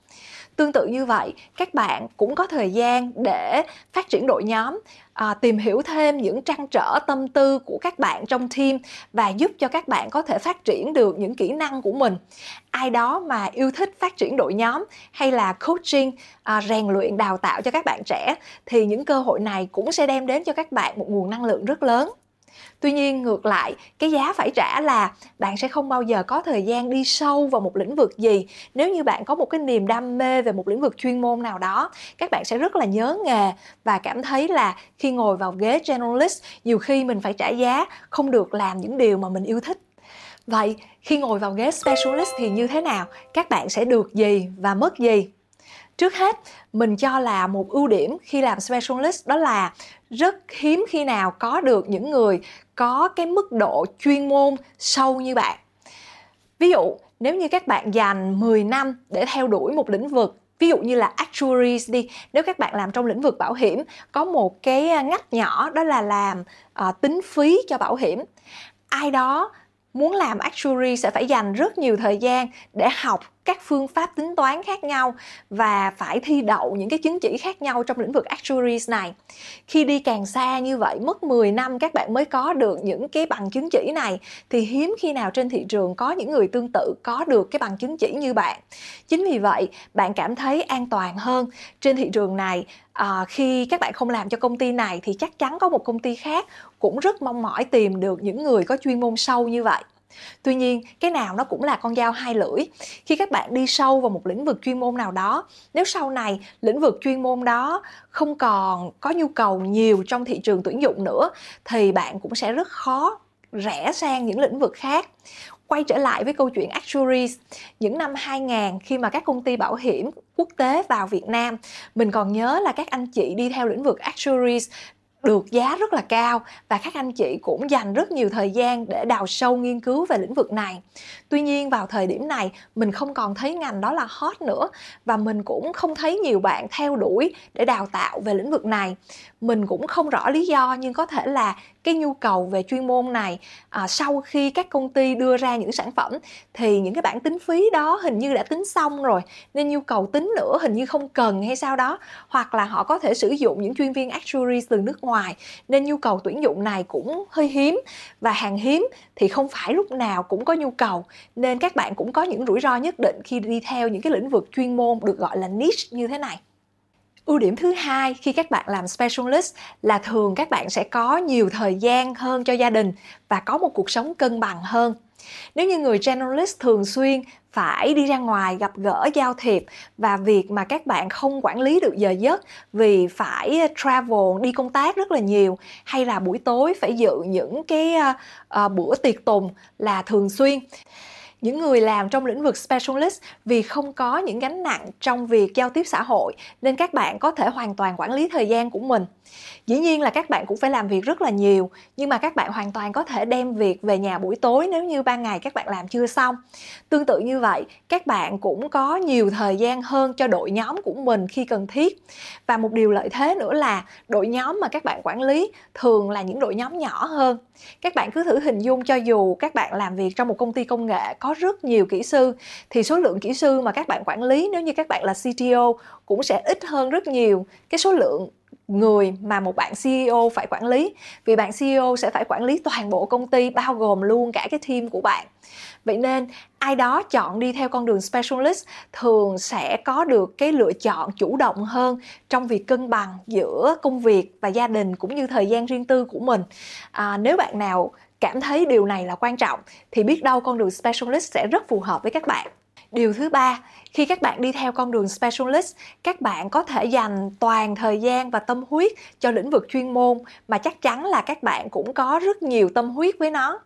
tương 0.56 0.72
tự 0.72 0.88
như 0.88 1.06
vậy 1.06 1.34
các 1.58 1.74
bạn 1.74 2.08
cũng 2.18 2.36
có 2.36 2.48
thời 2.48 2.72
gian 2.72 3.12
để 3.16 3.64
phát 3.94 4.10
triển 4.10 4.28
đội 4.28 4.44
nhóm 4.44 4.80
à, 5.14 5.34
tìm 5.34 5.58
hiểu 5.58 5.82
thêm 5.82 6.18
những 6.18 6.42
trăn 6.42 6.68
trở 6.68 7.00
tâm 7.08 7.28
tư 7.28 7.60
của 7.60 7.78
các 7.82 8.00
bạn 8.00 8.26
trong 8.26 8.50
team 8.58 8.78
và 9.14 9.30
giúp 9.30 9.52
cho 9.60 9.68
các 9.68 9.88
bạn 9.88 10.10
có 10.10 10.22
thể 10.22 10.38
phát 10.38 10.66
triển 10.66 10.94
được 10.94 11.20
những 11.20 11.36
kỹ 11.36 11.52
năng 11.52 11.82
của 11.82 11.92
mình. 11.92 12.18
Ai 12.72 12.90
đó 12.90 13.20
mà 13.20 13.50
yêu 13.54 13.72
thích 13.72 13.94
phát 14.00 14.18
triển 14.18 14.38
đội 14.38 14.54
nhóm 14.54 14.86
hay 15.12 15.32
là 15.32 15.54
coaching 15.54 16.12
à, 16.44 16.62
rèn 16.62 16.88
luyện 16.88 17.18
đào 17.18 17.38
tạo 17.38 17.62
cho 17.62 17.72
các 17.72 17.86
bạn 17.86 18.02
trẻ 18.06 18.36
thì 18.66 18.86
những 18.86 19.06
cơ 19.06 19.20
hội 19.20 19.40
này 19.40 19.70
cũng 19.72 19.92
sẽ 19.92 20.08
đem 20.08 20.26
đến 20.26 20.44
cho 20.44 20.54
các 20.54 20.72
bạn 20.72 20.94
một 21.00 21.10
nguồn 21.10 21.30
năng 21.30 21.46
lượng 21.46 21.66
rất 21.66 21.84
lớn 21.84 22.10
tuy 22.80 22.92
nhiên, 22.92 23.22
ngược 23.24 23.46
lại, 23.46 23.76
cái 24.00 24.12
giá 24.12 24.34
phải 24.34 24.52
trả 24.56 24.82
là 24.82 25.12
bạn 25.40 25.58
sẽ 25.58 25.68
không 25.68 25.90
bao 25.90 26.02
giờ 26.02 26.24
có 26.24 26.42
thời 26.42 26.62
gian 26.62 26.90
đi 26.90 27.04
sâu 27.04 27.48
vào 27.48 27.62
một 27.62 27.78
lĩnh 27.78 27.96
vực 27.96 28.18
gì. 28.18 28.48
Nếu 28.74 28.90
như 28.94 29.04
bạn 29.04 29.26
có 29.26 29.36
một 29.36 29.46
cái 29.46 29.60
niềm 29.60 29.88
đam 29.88 30.18
mê 30.18 30.42
về 30.42 30.52
một 30.52 30.68
lĩnh 30.68 30.82
vực 30.82 30.98
chuyên 30.98 31.22
môn 31.22 31.42
nào 31.42 31.60
đó, 31.60 31.92
các 32.18 32.32
bạn 32.32 32.46
sẽ 32.46 32.58
rất 32.58 32.76
là 32.76 32.86
nhớ 32.86 33.18
nghề 33.26 33.52
và 33.84 33.98
cảm 33.98 34.22
thấy 34.22 34.48
là 34.48 34.76
khi 34.98 35.12
ngồi 35.12 35.38
vào 35.38 35.52
ghế 35.52 35.80
generalist 35.88 36.44
nhiều 36.64 36.80
khi 36.80 37.04
mình 37.04 37.22
phải 37.22 37.34
trả 37.34 37.50
giá 37.50 37.86
không 38.10 38.32
được 38.32 38.54
làm 38.54 38.78
những 38.82 38.98
điều 38.98 39.18
mà 39.18 39.30
mình 39.30 39.44
yêu 39.44 39.60
thích. 39.60 39.78
Vậy, 40.48 40.76
khi 41.02 41.18
ngồi 41.18 41.40
vào 41.40 41.52
ghế 41.52 41.72
specialist 41.72 42.30
thì 42.38 42.50
như 42.50 42.68
thế 42.68 42.82
nào? 42.82 43.06
Các 43.34 43.50
bạn 43.50 43.70
sẽ 43.70 43.86
được 43.86 44.14
gì 44.14 44.50
và 44.58 44.74
mất 44.74 44.98
gì? 44.98 45.30
Trước 45.98 46.16
hết 46.16 46.40
mình 46.74 46.98
cho 46.98 47.20
là 47.20 47.48
một 47.48 47.70
ưu 47.70 47.88
điểm 47.88 48.18
khi 48.22 48.42
làm 48.42 48.60
specialist 48.60 49.28
đó 49.28 49.36
là 49.38 49.74
rất 50.10 50.36
hiếm 50.52 50.86
khi 50.90 51.06
nào 51.06 51.32
có 51.32 51.62
được 51.62 51.90
những 51.90 52.12
người 52.12 52.42
có 52.76 53.08
cái 53.08 53.26
mức 53.26 53.52
độ 53.52 53.86
chuyên 54.00 54.30
môn 54.30 54.56
sâu 54.80 55.22
như 55.22 55.36
bạn. 55.36 55.60
Ví 56.60 56.70
dụ 56.70 56.98
nếu 57.20 57.36
như 57.36 57.48
các 57.48 57.68
bạn 57.68 57.94
dành 57.94 58.40
10 58.40 58.64
năm 58.64 59.06
để 59.10 59.26
theo 59.34 59.48
đuổi 59.48 59.74
một 59.74 59.90
lĩnh 59.90 60.08
vực 60.08 60.40
ví 60.60 60.70
dụ 60.70 60.78
như 60.78 60.96
là 60.96 61.14
actuaries 61.16 61.90
đi 61.90 62.10
nếu 62.34 62.44
các 62.44 62.60
bạn 62.60 62.76
làm 62.76 62.92
trong 62.92 63.06
lĩnh 63.06 63.22
vực 63.22 63.38
bảo 63.38 63.54
hiểm 63.54 63.84
có 64.12 64.26
một 64.26 64.64
cái 64.64 64.90
à, 64.90 65.02
ngách 65.02 65.34
nhỏ 65.34 65.70
đó 65.70 65.84
là 65.84 66.02
làm 66.02 66.44
uh, 66.88 67.02
tính 67.02 67.22
phí 67.26 67.60
cho 67.68 67.78
bảo 67.78 67.96
hiểm. 67.96 68.20
Ai 68.90 69.12
đó 69.12 69.52
muốn 69.94 70.12
làm 70.12 70.40
actuary 70.40 70.98
sẽ 70.98 71.12
phải 71.12 71.26
dành 71.26 71.54
rất 71.54 71.78
nhiều 71.78 71.98
thời 71.98 72.18
gian 72.18 72.48
để 72.74 72.90
học 72.96 73.20
các 73.46 73.58
phương 73.62 73.88
pháp 73.88 74.16
tính 74.16 74.34
toán 74.38 74.64
khác 74.64 74.84
nhau 74.84 75.16
và 75.50 75.92
phải 75.98 76.20
thi 76.20 76.42
đậu 76.42 76.76
những 76.76 76.90
cái 76.90 77.00
chứng 77.00 77.20
chỉ 77.20 77.38
khác 77.38 77.62
nhau 77.62 77.84
trong 77.84 78.00
lĩnh 78.00 78.12
vực 78.12 78.26
actuaries 78.26 78.90
này. 78.90 79.14
Khi 79.68 79.84
đi 79.84 80.00
càng 80.00 80.26
xa 80.26 80.60
như 80.60 80.78
vậy, 80.78 81.00
mất 81.00 81.24
10 81.24 81.52
năm 81.52 81.80
các 81.80 81.94
bạn 81.94 82.14
mới 82.14 82.26
có 82.26 82.54
được 82.54 82.80
những 82.84 83.10
cái 83.10 83.26
bằng 83.26 83.50
chứng 83.50 83.70
chỉ 83.70 83.92
này 83.96 84.20
thì 84.50 84.60
hiếm 84.60 84.96
khi 85.00 85.14
nào 85.14 85.32
trên 85.32 85.50
thị 85.50 85.66
trường 85.70 85.96
có 85.96 86.12
những 86.12 86.32
người 86.32 86.48
tương 86.48 86.70
tự 86.74 86.94
có 87.04 87.26
được 87.28 87.52
cái 87.52 87.60
bằng 87.60 87.78
chứng 87.78 87.98
chỉ 87.98 88.14
như 88.14 88.34
bạn. 88.34 88.60
Chính 89.08 89.24
vì 89.24 89.40
vậy, 89.40 89.70
bạn 89.94 90.14
cảm 90.14 90.36
thấy 90.36 90.62
an 90.62 90.90
toàn 90.90 91.18
hơn 91.18 91.50
trên 91.82 91.96
thị 91.96 92.10
trường 92.14 92.38
này 92.38 92.66
à, 92.94 93.26
khi 93.28 93.66
các 93.66 93.80
bạn 93.80 93.94
không 93.94 94.10
làm 94.10 94.30
cho 94.30 94.38
công 94.38 94.58
ty 94.58 94.72
này 94.72 95.00
thì 95.04 95.14
chắc 95.20 95.40
chắn 95.40 95.60
có 95.60 95.70
một 95.70 95.84
công 95.84 96.00
ty 96.00 96.16
khác 96.16 96.46
cũng 96.80 97.00
rất 97.00 97.22
mong 97.22 97.42
mỏi 97.42 97.64
tìm 97.64 98.00
được 98.00 98.24
những 98.24 98.44
người 98.44 98.64
có 98.64 98.78
chuyên 98.78 99.00
môn 99.00 99.16
sâu 99.18 99.48
như 99.48 99.64
vậy 99.64 99.84
tuy 100.44 100.56
nhiên, 100.56 100.82
cái 101.00 101.12
nào 101.12 101.36
nó 101.36 101.44
cũng 101.44 101.64
là 101.64 101.76
con 101.76 101.96
dao 101.96 102.12
hai 102.12 102.34
lưỡi. 102.34 102.66
Khi 103.06 103.16
các 103.16 103.32
bạn 103.32 103.54
đi 103.54 103.68
sâu 103.68 104.02
vào 104.02 104.10
một 104.10 104.28
lĩnh 104.28 104.46
vực 104.46 104.60
chuyên 104.62 104.80
môn 104.80 104.98
nào 104.98 105.12
đó, 105.12 105.48
nếu 105.74 105.84
sau 105.84 106.10
này 106.10 106.40
lĩnh 106.62 106.80
vực 106.80 106.98
chuyên 107.02 107.24
môn 107.24 107.44
đó 107.44 107.82
không 108.10 108.38
còn 108.38 108.92
có 109.00 109.12
nhu 109.12 109.28
cầu 109.28 109.60
nhiều 109.60 110.04
trong 110.08 110.26
thị 110.26 110.40
trường 110.40 110.64
tuyển 110.64 110.82
dụng 110.82 111.04
nữa, 111.04 111.30
thì 111.66 111.92
bạn 111.92 112.20
cũng 112.20 112.36
sẽ 112.36 112.52
rất 112.52 112.68
khó 112.68 113.20
rẽ 113.52 113.92
sang 113.94 114.26
những 114.26 114.40
lĩnh 114.40 114.60
vực 114.60 114.74
khác. 114.76 115.10
Quay 115.68 115.84
trở 115.84 115.98
lại 115.98 116.24
với 116.24 116.34
câu 116.34 116.50
chuyện 116.50 116.70
actuaries, 116.70 117.38
những 117.80 117.98
năm 117.98 118.14
2000 118.16 118.80
khi 118.80 118.98
mà 118.98 119.10
các 119.10 119.24
công 119.26 119.44
ty 119.44 119.58
bảo 119.58 119.76
hiểm 119.76 120.10
quốc 120.36 120.48
tế 120.58 120.84
vào 120.90 121.08
Việt 121.08 121.28
Nam, 121.28 121.58
mình 121.96 122.12
còn 122.12 122.34
nhớ 122.34 122.60
là 122.64 122.72
các 122.72 122.88
anh 122.90 123.08
chị 123.08 123.34
đi 123.36 123.50
theo 123.50 123.68
lĩnh 123.68 123.84
vực 123.84 124.00
actuaries 124.00 124.70
được 125.24 125.52
giá 125.52 125.76
rất 125.76 125.94
là 125.94 126.02
cao 126.02 126.42
và 126.70 126.80
các 126.84 126.94
anh 126.94 127.12
chị 127.12 127.38
cũng 127.42 127.70
dành 127.70 127.94
rất 127.94 128.12
nhiều 128.12 128.30
thời 128.30 128.52
gian 128.52 128.86
để 128.90 129.06
đào 129.06 129.28
sâu 129.28 129.58
nghiên 129.58 129.80
cứu 129.80 130.06
về 130.06 130.18
lĩnh 130.18 130.34
vực 130.34 130.54
này. 130.54 130.82
Tuy 131.30 131.42
nhiên 131.42 131.70
vào 131.70 131.88
thời 131.88 132.08
điểm 132.08 132.28
này 132.28 132.52
mình 132.76 132.92
không 132.92 133.14
còn 133.14 133.36
thấy 133.36 133.54
ngành 133.54 133.82
đó 133.82 133.94
là 133.94 134.08
hot 134.10 134.42
nữa 134.42 134.70
và 135.06 135.18
mình 135.18 135.44
cũng 135.44 135.74
không 135.74 135.96
thấy 135.96 136.20
nhiều 136.20 136.40
bạn 136.40 136.68
theo 136.72 136.96
đuổi 136.96 137.36
để 137.54 137.66
đào 137.66 137.88
tạo 137.92 138.20
về 138.20 138.34
lĩnh 138.34 138.52
vực 138.52 138.66
này. 138.66 138.96
Mình 139.42 139.68
cũng 139.68 139.88
không 139.88 140.10
rõ 140.10 140.30
lý 140.30 140.46
do 140.46 140.76
nhưng 140.80 140.94
có 140.94 141.06
thể 141.06 141.26
là 141.26 141.56
cái 141.84 141.94
nhu 141.94 142.14
cầu 142.14 142.46
về 142.46 142.64
chuyên 142.64 142.88
môn 142.88 143.14
này 143.14 143.40
à, 143.70 143.88
sau 143.88 144.22
khi 144.22 144.50
các 144.50 144.70
công 144.70 144.90
ty 144.90 145.16
đưa 145.16 145.38
ra 145.38 145.56
những 145.56 145.72
sản 145.72 145.92
phẩm 145.92 146.12
thì 146.54 146.80
những 146.80 146.94
cái 146.94 147.02
bản 147.02 147.20
tính 147.20 147.40
phí 147.40 147.70
đó 147.74 148.00
hình 148.04 148.20
như 148.20 148.34
đã 148.34 148.44
tính 148.44 148.66
xong 148.66 149.04
rồi 149.04 149.22
nên 149.54 149.70
nhu 149.70 149.82
cầu 149.82 150.10
tính 150.14 150.34
nữa 150.38 150.58
hình 150.62 150.74
như 150.74 150.86
không 150.86 151.10
cần 151.10 151.44
hay 151.44 151.56
sao 151.56 151.76
đó 151.76 152.00
hoặc 152.28 152.54
là 152.54 152.66
họ 152.66 152.84
có 152.84 153.00
thể 153.00 153.14
sử 153.14 153.30
dụng 153.30 153.62
những 153.62 153.76
chuyên 153.76 153.94
viên 153.94 154.10
actuary 154.10 154.62
từ 154.70 154.78
nước 154.78 155.04
ngoài 155.04 155.13
nên 155.68 155.84
nhu 155.84 155.98
cầu 155.98 156.20
tuyển 156.24 156.44
dụng 156.44 156.64
này 156.64 156.84
cũng 156.84 157.26
hơi 157.30 157.48
hiếm. 157.48 157.82
Và 158.22 158.32
hàng 158.32 158.58
hiếm 158.58 158.88
thì 159.16 159.28
không 159.28 159.48
phải 159.50 159.74
lúc 159.74 159.92
nào 159.92 160.24
cũng 160.24 160.46
có 160.46 160.54
nhu 160.54 160.72
cầu, 160.72 161.06
nên 161.36 161.60
các 161.60 161.76
bạn 161.76 161.96
cũng 161.96 162.14
có 162.14 162.24
những 162.24 162.46
rủi 162.46 162.60
ro 162.60 162.76
nhất 162.76 162.96
định 163.00 163.16
khi 163.24 163.40
đi 163.40 163.60
theo 163.60 163.88
những 163.88 164.02
cái 164.02 164.14
lĩnh 164.14 164.30
vực 164.30 164.50
chuyên 164.56 164.78
môn 164.78 165.00
được 165.04 165.18
gọi 165.18 165.38
là 165.38 165.48
niche 165.48 165.88
như 165.92 166.08
thế 166.08 166.18
này. 166.18 166.40
Ưu 167.26 167.40
điểm 167.40 167.56
thứ 167.56 167.74
hai 167.74 168.14
khi 168.14 168.34
các 168.34 168.52
bạn 168.52 168.66
làm 168.68 168.88
specialist 168.88 169.56
là 169.82 169.98
thường 169.98 170.36
các 170.36 170.50
bạn 170.50 170.70
sẽ 170.70 170.84
có 170.84 171.18
nhiều 171.18 171.50
thời 171.50 171.76
gian 171.76 172.16
hơn 172.16 172.44
cho 172.44 172.54
gia 172.54 172.70
đình 172.70 172.94
và 173.30 173.40
có 173.40 173.58
một 173.58 173.70
cuộc 173.70 173.90
sống 173.90 174.14
cân 174.16 174.40
bằng 174.40 174.58
hơn. 174.64 174.94
Nếu 175.56 175.68
như 175.68 175.78
người 175.78 176.00
generalist 176.06 176.60
thường 176.60 176.86
xuyên 176.86 177.22
phải 177.54 177.94
đi 177.94 178.06
ra 178.06 178.18
ngoài 178.18 178.58
gặp 178.60 178.72
gỡ 178.78 179.10
giao 179.14 179.34
thiệp 179.34 179.66
và 179.98 180.18
việc 180.18 180.52
mà 180.52 180.64
các 180.64 180.86
bạn 180.86 181.10
không 181.10 181.42
quản 181.44 181.62
lý 181.62 181.80
được 181.80 181.96
giờ 181.98 182.12
giấc 182.12 182.42
vì 182.74 183.08
phải 183.08 183.60
ờ, 183.60 183.68
travel 183.78 184.42
đi 184.42 184.52
công 184.52 184.70
tác 184.70 184.96
rất 184.96 185.12
là 185.12 185.20
nhiều 185.20 185.58
hay 185.84 186.06
là 186.06 186.20
buổi 186.20 186.40
tối 186.40 186.74
phải 186.82 186.94
dự 186.94 187.12
những 187.26 187.64
cái 187.64 187.96
uh, 188.66 188.72
bữa 188.72 188.96
tiệc 188.96 189.26
tùng 189.26 189.50
là 189.78 190.02
thường 190.02 190.30
xuyên 190.30 190.60
những 191.44 191.60
người 191.60 191.82
làm 191.82 192.10
trong 192.10 192.26
lĩnh 192.26 192.44
vực 192.44 192.58
specialist 192.58 193.22
vì 193.46 193.62
không 193.62 193.94
có 193.94 194.18
những 194.18 194.40
gánh 194.40 194.64
nặng 194.64 194.90
trong 195.00 195.28
việc 195.28 195.56
giao 195.56 195.70
tiếp 195.70 195.84
xã 195.84 196.02
hội 196.02 196.34
nên 196.62 196.76
các 196.76 196.94
bạn 196.94 197.20
có 197.20 197.32
thể 197.32 197.50
hoàn 197.50 197.76
toàn 197.76 197.96
quản 197.98 198.12
lý 198.12 198.28
thời 198.28 198.48
gian 198.48 198.70
của 198.70 198.80
mình. 198.80 199.06
Dĩ 199.68 199.80
nhiên 199.80 200.02
là 200.02 200.10
các 200.10 200.30
bạn 200.30 200.46
cũng 200.46 200.58
phải 200.58 200.70
làm 200.70 200.88
việc 200.88 201.02
rất 201.02 201.22
là 201.22 201.30
nhiều, 201.30 201.70
nhưng 201.98 202.10
mà 202.10 202.18
các 202.18 202.36
bạn 202.36 202.52
hoàn 202.52 202.72
toàn 202.72 202.92
có 202.92 203.04
thể 203.04 203.26
đem 203.26 203.56
việc 203.56 203.82
về 203.82 203.98
nhà 203.98 204.18
buổi 204.18 204.36
tối 204.36 204.68
nếu 204.72 204.84
như 204.84 205.04
ban 205.04 205.24
ngày 205.24 205.40
các 205.40 205.54
bạn 205.54 205.68
làm 205.70 205.88
chưa 205.88 206.08
xong. 206.08 206.36
Tương 206.90 207.06
tự 207.06 207.20
như 207.20 207.40
vậy, 207.40 207.64
các 207.90 208.08
bạn 208.08 208.38
cũng 208.38 208.70
có 208.70 208.96
nhiều 208.96 209.30
thời 209.30 209.56
gian 209.56 209.82
hơn 209.82 210.14
cho 210.14 210.28
đội 210.28 210.52
nhóm 210.52 210.76
của 210.84 210.94
mình 210.94 211.28
khi 211.28 211.46
cần 211.46 211.68
thiết. 211.68 212.04
Và 212.48 212.58
một 212.58 212.72
điều 212.72 212.92
lợi 212.92 213.10
thế 213.10 213.36
nữa 213.36 213.54
là 213.54 213.86
đội 214.08 214.28
nhóm 214.28 214.60
mà 214.62 214.68
các 214.68 214.84
bạn 214.84 215.02
quản 215.04 215.22
lý 215.22 215.52
thường 215.74 216.10
là 216.10 216.22
những 216.22 216.40
đội 216.40 216.56
nhóm 216.56 216.78
nhỏ 216.78 217.06
hơn. 217.06 217.38
Các 217.82 217.96
bạn 217.96 218.12
cứ 218.12 218.24
thử 218.24 218.40
hình 218.40 218.60
dung 218.60 218.84
cho 218.84 218.96
dù 218.96 219.36
các 219.36 219.54
bạn 219.54 219.74
làm 219.74 219.96
việc 219.96 220.16
trong 220.16 220.28
một 220.28 220.38
công 220.38 220.54
ty 220.54 220.64
công 220.64 220.86
nghệ 220.86 221.14
có 221.20 221.33
rất 221.34 221.64
nhiều 221.64 221.86
kỹ 221.86 222.04
sư. 222.04 222.34
Thì 222.70 222.84
số 222.84 223.00
lượng 223.00 223.20
kỹ 223.20 223.34
sư 223.34 223.62
mà 223.62 223.72
các 223.72 223.88
bạn 223.88 224.04
quản 224.06 224.24
lý 224.24 224.50
nếu 224.52 224.62
như 224.62 224.74
các 224.74 224.88
bạn 224.88 225.04
là 225.04 225.14
CTO 225.14 225.74
cũng 226.06 226.24
sẽ 226.24 226.42
ít 226.46 226.64
hơn 226.64 226.90
rất 226.90 227.08
nhiều. 227.08 227.46
Cái 227.70 227.80
số 227.80 227.94
lượng 227.94 228.30
người 228.68 229.14
mà 229.22 229.40
một 229.40 229.56
bạn 229.56 229.74
CEO 229.84 230.32
phải 230.36 230.48
quản 230.48 230.66
lý 230.66 230.96
vì 231.26 231.36
bạn 231.36 231.52
CEO 231.60 231.96
sẽ 231.96 232.10
phải 232.10 232.26
quản 232.30 232.44
lý 232.44 232.60
toàn 232.60 232.90
bộ 232.90 233.06
công 233.06 233.28
ty 233.28 233.50
bao 233.50 233.74
gồm 233.74 234.02
luôn 234.02 234.32
cả 234.32 234.48
cái 234.52 234.60
team 234.68 234.90
của 234.90 235.02
bạn. 235.02 235.26
Vậy 235.86 235.98
nên 235.98 236.28
ai 236.60 236.76
đó 236.76 237.04
chọn 237.04 237.40
đi 237.40 237.54
theo 237.54 237.70
con 237.70 237.86
đường 237.86 238.02
specialist 238.02 238.66
thường 238.94 239.38
sẽ 239.38 239.78
có 239.86 240.06
được 240.06 240.38
cái 240.38 240.52
lựa 240.52 240.74
chọn 240.74 241.10
chủ 241.12 241.38
động 241.38 241.64
hơn 241.64 242.00
trong 242.30 242.48
việc 242.48 242.68
cân 242.68 242.90
bằng 242.90 243.10
giữa 243.28 243.76
công 243.82 244.00
việc 244.00 244.38
và 244.42 244.48
gia 244.48 244.68
đình 244.68 244.96
cũng 244.96 245.16
như 245.16 245.28
thời 245.28 245.46
gian 245.46 245.66
riêng 245.66 245.86
tư 245.86 246.06
của 246.06 246.20
mình. 246.20 246.44
À, 246.92 247.18
nếu 247.18 247.38
bạn 247.38 247.60
nào 247.60 247.92
cảm 248.24 248.42
thấy 248.42 248.66
điều 248.66 248.86
này 248.86 249.06
là 249.06 249.16
quan 249.16 249.38
trọng, 249.38 249.60
thì 249.92 250.04
biết 250.04 250.24
đâu 250.24 250.40
con 250.40 250.58
đường 250.58 250.72
specialist 250.72 251.34
sẽ 251.34 251.48
rất 251.52 251.68
phù 251.68 251.80
hợp 251.80 252.04
với 252.04 252.12
các 252.12 252.28
bạn. 252.28 252.48
Điều 252.92 253.14
thứ 253.14 253.30
ba, 253.30 253.60
khi 253.94 254.06
các 254.06 254.22
bạn 254.22 254.42
đi 254.42 254.52
theo 254.52 254.72
con 254.72 254.92
đường 254.92 255.08
specialist, 255.08 255.76
các 256.04 256.22
bạn 256.22 256.50
có 256.50 256.64
thể 256.64 256.86
dành 256.86 257.32
toàn 257.40 257.76
thời 257.76 258.00
gian 258.00 258.30
và 258.30 258.40
tâm 258.40 258.64
huyết 258.70 258.92
cho 259.20 259.32
lĩnh 259.32 259.50
vực 259.50 259.66
chuyên 259.70 259.94
môn 259.94 260.18
mà 260.48 260.58
chắc 260.58 260.82
chắn 260.82 261.06
là 261.06 261.22
các 261.22 261.44
bạn 261.44 261.70
cũng 261.70 261.94
có 261.94 262.20
rất 262.24 262.44
nhiều 262.44 262.70
tâm 262.76 262.90
huyết 262.90 263.16
với 263.20 263.32
nó 263.32 263.60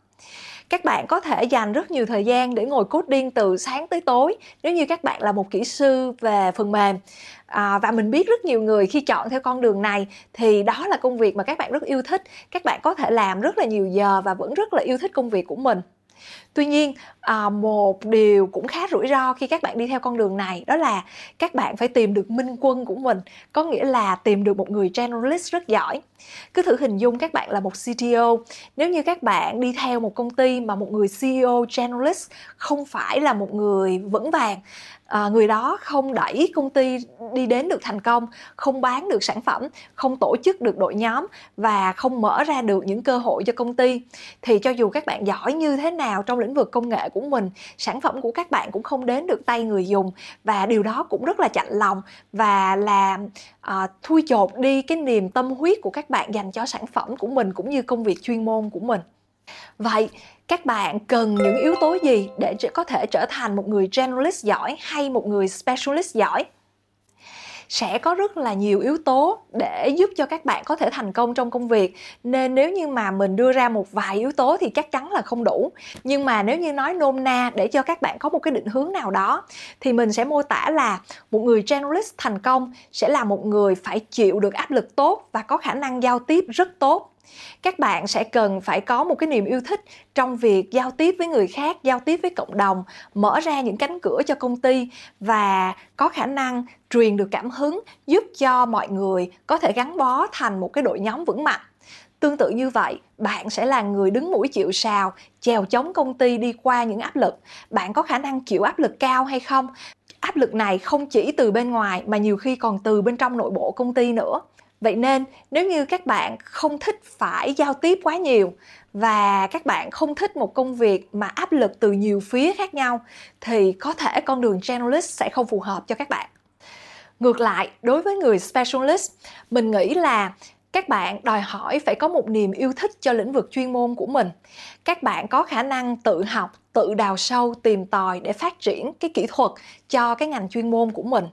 các 0.69 0.85
bạn 0.85 1.07
có 1.07 1.19
thể 1.19 1.43
dành 1.43 1.73
rất 1.73 1.91
nhiều 1.91 2.05
thời 2.05 2.25
gian 2.25 2.55
để 2.55 2.65
ngồi 2.65 2.85
coding 2.85 3.31
từ 3.31 3.57
sáng 3.57 3.87
tới 3.87 4.01
tối 4.01 4.35
nếu 4.63 4.73
như 4.73 4.85
các 4.85 5.03
bạn 5.03 5.21
là 5.21 5.31
một 5.31 5.51
kỹ 5.51 5.63
sư 5.63 6.11
về 6.21 6.51
phần 6.55 6.71
mềm. 6.71 6.97
À, 7.45 7.79
và 7.79 7.91
mình 7.91 8.11
biết 8.11 8.27
rất 8.27 8.45
nhiều 8.45 8.61
người 8.61 8.87
khi 8.87 9.01
chọn 9.01 9.29
theo 9.29 9.39
con 9.39 9.61
đường 9.61 9.81
này 9.81 10.07
thì 10.33 10.63
đó 10.63 10.87
là 10.87 10.97
công 10.97 11.17
việc 11.17 11.35
mà 11.35 11.43
các 11.43 11.57
bạn 11.57 11.71
rất 11.71 11.83
yêu 11.83 12.01
thích. 12.01 12.23
Các 12.51 12.63
bạn 12.65 12.79
có 12.83 12.93
thể 12.93 13.09
làm 13.11 13.41
rất 13.41 13.57
là 13.57 13.65
nhiều 13.65 13.87
giờ 13.87 14.21
và 14.25 14.33
vẫn 14.33 14.53
rất 14.53 14.73
là 14.73 14.81
yêu 14.81 14.97
thích 14.97 15.11
công 15.13 15.29
việc 15.29 15.47
của 15.47 15.55
mình 15.55 15.81
tuy 16.53 16.65
nhiên 16.65 16.93
à, 17.21 17.49
một 17.49 18.05
điều 18.05 18.47
cũng 18.47 18.67
khá 18.67 18.87
rủi 18.91 19.07
ro 19.07 19.33
khi 19.33 19.47
các 19.47 19.61
bạn 19.61 19.77
đi 19.77 19.87
theo 19.87 19.99
con 19.99 20.17
đường 20.17 20.37
này 20.37 20.63
đó 20.67 20.75
là 20.75 21.03
các 21.39 21.55
bạn 21.55 21.77
phải 21.77 21.87
tìm 21.87 22.13
được 22.13 22.31
minh 22.31 22.55
quân 22.61 22.85
của 22.85 22.95
mình. 22.95 23.19
Có 23.53 23.63
nghĩa 23.63 23.83
là 23.83 24.15
tìm 24.15 24.43
được 24.43 24.57
một 24.57 24.69
người 24.69 24.91
generalist 24.95 25.51
rất 25.51 25.67
giỏi. 25.67 26.01
Cứ 26.53 26.61
thử 26.61 26.77
hình 26.79 26.97
dung 26.97 27.17
các 27.17 27.33
bạn 27.33 27.51
là 27.51 27.59
một 27.59 27.73
CTO 27.73 28.37
nếu 28.77 28.89
như 28.89 29.03
các 29.03 29.23
bạn 29.23 29.59
đi 29.59 29.73
theo 29.81 29.99
một 29.99 30.15
công 30.15 30.29
ty 30.29 30.61
mà 30.61 30.75
một 30.75 30.91
người 30.91 31.07
CEO 31.21 31.65
generalist 31.77 32.31
không 32.57 32.85
phải 32.85 33.21
là 33.21 33.33
một 33.33 33.53
người 33.53 33.97
vững 33.99 34.31
vàng 34.31 34.59
à, 35.07 35.29
người 35.29 35.47
đó 35.47 35.77
không 35.81 36.13
đẩy 36.13 36.51
công 36.55 36.69
ty 36.69 36.97
đi 37.33 37.45
đến 37.45 37.69
được 37.69 37.79
thành 37.81 38.01
công 38.01 38.27
không 38.55 38.81
bán 38.81 39.09
được 39.09 39.23
sản 39.23 39.41
phẩm 39.41 39.67
không 39.95 40.17
tổ 40.17 40.35
chức 40.43 40.61
được 40.61 40.77
đội 40.77 40.95
nhóm 40.95 41.27
và 41.57 41.93
không 41.93 42.21
mở 42.21 42.43
ra 42.43 42.61
được 42.61 42.85
những 42.85 43.03
cơ 43.03 43.17
hội 43.17 43.43
cho 43.43 43.53
công 43.55 43.75
ty. 43.75 44.01
Thì 44.41 44.59
cho 44.59 44.69
dù 44.69 44.89
các 44.89 45.05
bạn 45.05 45.27
giỏi 45.27 45.53
như 45.53 45.77
thế 45.77 45.91
nào 45.91 46.23
trong 46.23 46.39
lĩnh 46.39 46.53
vực 46.53 46.71
công 46.71 46.89
nghệ 46.89 47.09
của 47.09 47.21
mình 47.21 47.49
sản 47.77 48.01
phẩm 48.01 48.21
của 48.21 48.31
các 48.31 48.51
bạn 48.51 48.71
cũng 48.71 48.83
không 48.83 49.05
đến 49.05 49.27
được 49.27 49.45
tay 49.45 49.63
người 49.63 49.87
dùng 49.87 50.11
và 50.43 50.65
điều 50.65 50.83
đó 50.83 51.03
cũng 51.09 51.25
rất 51.25 51.39
là 51.39 51.47
chạnh 51.47 51.67
lòng 51.69 52.01
và 52.33 52.75
làm 52.75 53.27
à, 53.61 53.87
thui 54.03 54.23
chột 54.27 54.49
đi 54.57 54.81
cái 54.81 54.97
niềm 54.97 55.29
tâm 55.29 55.51
huyết 55.51 55.77
của 55.81 55.89
các 55.89 56.09
bạn 56.09 56.33
dành 56.33 56.51
cho 56.51 56.65
sản 56.65 56.85
phẩm 56.87 57.17
của 57.17 57.27
mình 57.27 57.53
cũng 57.53 57.69
như 57.69 57.81
công 57.81 58.03
việc 58.03 58.21
chuyên 58.21 58.45
môn 58.45 58.69
của 58.69 58.79
mình 58.79 59.01
vậy, 59.77 60.09
các 60.47 60.65
bạn 60.65 60.99
cần 60.99 61.35
những 61.35 61.57
yếu 61.57 61.75
tố 61.81 61.97
gì 62.03 62.29
để 62.37 62.55
có 62.73 62.83
thể 62.83 63.05
trở 63.11 63.25
thành 63.29 63.55
một 63.55 63.67
người 63.67 63.89
generalist 63.97 64.43
giỏi 64.45 64.75
hay 64.79 65.09
một 65.09 65.27
người 65.27 65.47
specialist 65.47 66.15
giỏi? 66.15 66.45
Sẽ 67.69 67.97
có 67.97 68.15
rất 68.15 68.37
là 68.37 68.53
nhiều 68.53 68.79
yếu 68.79 68.97
tố 69.05 69.39
để 69.59 69.89
giúp 69.97 70.09
cho 70.15 70.25
các 70.25 70.45
bạn 70.45 70.63
có 70.65 70.75
thể 70.75 70.89
thành 70.91 71.11
công 71.11 71.33
trong 71.33 71.51
công 71.51 71.67
việc. 71.67 71.95
Nên 72.23 72.55
nếu 72.55 72.71
như 72.71 72.87
mà 72.87 73.11
mình 73.11 73.35
đưa 73.35 73.51
ra 73.51 73.69
một 73.69 73.91
vài 73.91 74.17
yếu 74.17 74.31
tố 74.31 74.57
thì 74.59 74.69
chắc 74.69 74.91
chắn 74.91 75.11
là 75.11 75.21
không 75.21 75.43
đủ. 75.43 75.71
Nhưng 76.03 76.25
mà 76.25 76.43
nếu 76.43 76.57
như 76.57 76.73
nói 76.73 76.93
nôm 76.93 77.23
na 77.23 77.51
để 77.55 77.67
cho 77.67 77.81
các 77.81 78.01
bạn 78.01 78.17
có 78.19 78.29
một 78.29 78.39
cái 78.39 78.51
định 78.51 78.65
hướng 78.65 78.91
nào 78.91 79.11
đó, 79.11 79.45
thì 79.79 79.93
mình 79.93 80.13
sẽ 80.13 80.25
mô 80.25 80.41
tả 80.43 80.69
là 80.73 80.99
một 81.31 81.39
người 81.39 81.63
generalist 81.69 82.13
thành 82.17 82.39
công 82.39 82.73
sẽ 82.91 83.09
là 83.09 83.23
một 83.23 83.45
người 83.45 83.75
phải 83.75 83.99
chịu 83.99 84.39
được 84.39 84.53
áp 84.53 84.71
lực 84.71 84.95
tốt 84.95 85.29
và 85.31 85.41
có 85.41 85.57
khả 85.57 85.73
năng 85.73 86.03
giao 86.03 86.19
tiếp 86.19 86.45
rất 86.49 86.79
tốt 86.79 87.13
các 87.61 87.79
bạn 87.79 88.07
sẽ 88.07 88.23
cần 88.23 88.61
phải 88.61 88.81
có 88.81 89.03
một 89.03 89.15
cái 89.15 89.27
niềm 89.27 89.45
yêu 89.45 89.61
thích 89.67 89.81
trong 90.15 90.37
việc 90.37 90.71
giao 90.71 90.91
tiếp 90.91 91.15
với 91.17 91.27
người 91.27 91.47
khác, 91.47 91.77
giao 91.83 91.99
tiếp 91.99 92.19
với 92.21 92.31
cộng 92.31 92.57
đồng, 92.57 92.83
mở 93.13 93.39
ra 93.39 93.61
những 93.61 93.77
cánh 93.77 93.99
cửa 93.99 94.21
cho 94.25 94.35
công 94.35 94.57
ty 94.57 94.89
và 95.19 95.73
có 95.95 96.09
khả 96.09 96.25
năng 96.25 96.65
truyền 96.89 97.17
được 97.17 97.27
cảm 97.31 97.49
hứng, 97.49 97.79
giúp 98.07 98.23
cho 98.37 98.65
mọi 98.65 98.87
người 98.89 99.31
có 99.47 99.57
thể 99.57 99.73
gắn 99.75 99.97
bó 99.97 100.27
thành 100.31 100.59
một 100.59 100.73
cái 100.73 100.81
đội 100.81 100.99
nhóm 100.99 101.25
vững 101.25 101.43
mạnh. 101.43 101.61
Tương 102.19 102.37
tự 102.37 102.49
như 102.49 102.69
vậy, 102.69 102.99
bạn 103.17 103.49
sẽ 103.49 103.65
là 103.65 103.81
người 103.81 104.11
đứng 104.11 104.31
mũi 104.31 104.47
chịu 104.47 104.71
sào, 104.71 105.13
chèo 105.39 105.65
chống 105.65 105.93
công 105.93 106.17
ty 106.17 106.37
đi 106.37 106.53
qua 106.53 106.83
những 106.83 106.99
áp 106.99 107.15
lực. 107.15 107.39
Bạn 107.69 107.93
có 107.93 108.01
khả 108.01 108.17
năng 108.17 108.45
chịu 108.45 108.63
áp 108.63 108.79
lực 108.79 108.99
cao 108.99 109.25
hay 109.25 109.39
không? 109.39 109.67
Áp 110.19 110.35
lực 110.35 110.53
này 110.53 110.77
không 110.77 111.05
chỉ 111.05 111.31
từ 111.31 111.51
bên 111.51 111.71
ngoài 111.71 112.03
mà 112.07 112.17
nhiều 112.17 112.37
khi 112.37 112.55
còn 112.55 112.79
từ 112.83 113.01
bên 113.01 113.17
trong 113.17 113.37
nội 113.37 113.51
bộ 113.51 113.71
công 113.71 113.93
ty 113.93 114.13
nữa 114.13 114.41
vậy 114.81 114.95
nên, 114.95 115.25
nếu 115.51 115.69
như 115.69 115.85
các 115.85 116.05
bạn 116.05 116.37
không 116.43 116.79
thích 116.79 116.99
phải 117.03 117.53
giao 117.53 117.73
tiếp 117.73 117.99
quá 118.03 118.17
nhiều 118.17 118.53
và 118.93 119.47
các 119.47 119.65
bạn 119.65 119.91
không 119.91 120.15
thích 120.15 120.37
một 120.37 120.53
công 120.53 120.75
việc 120.75 121.07
mà 121.15 121.27
áp 121.27 121.51
lực 121.51 121.79
từ 121.79 121.91
nhiều 121.91 122.19
phía 122.19 122.53
khác 122.53 122.73
nhau, 122.73 123.01
thì 123.41 123.71
có 123.71 123.93
thể 123.93 124.21
con 124.21 124.41
đường 124.41 124.59
generalist 124.67 125.09
sẽ 125.09 125.29
không 125.29 125.47
phù 125.47 125.59
hợp 125.59 125.83
cho 125.87 125.95
các 125.95 126.09
bạn. 126.09 126.29
Ngược 127.19 127.39
lại, 127.39 127.69
đối 127.81 128.01
với 128.01 128.15
người 128.15 128.39
specialist, 128.39 129.11
mình 129.51 129.71
nghĩ 129.71 129.93
là 129.93 130.33
các 130.71 130.89
bạn 130.89 131.19
đòi 131.23 131.41
hỏi 131.41 131.79
phải 131.79 131.95
có 131.95 132.07
một 132.07 132.29
niềm 132.29 132.51
yêu 132.51 132.73
thích 132.75 132.91
cho 133.01 133.13
lĩnh 133.13 133.31
vực 133.31 133.47
chuyên 133.51 133.73
môn 133.73 133.95
của 133.95 134.05
mình. 134.05 134.29
Các 134.85 135.03
bạn 135.03 135.27
có 135.27 135.43
khả 135.43 135.63
năng 135.63 135.97
tự 135.97 136.23
học, 136.23 136.51
tự 136.73 136.93
đào 136.93 137.17
sâu, 137.17 137.53
tìm 137.63 137.85
tòi 137.85 138.19
để 138.19 138.33
phát 138.33 138.59
triển 138.59 138.93
cái 138.99 139.11
kỹ 139.13 139.25
thuật 139.29 139.51
cho 139.89 140.15
cái 140.15 140.27
ngành 140.27 140.49
chuyên 140.49 140.71
môn 140.71 140.91
của 140.91 141.03
mình 141.03 141.25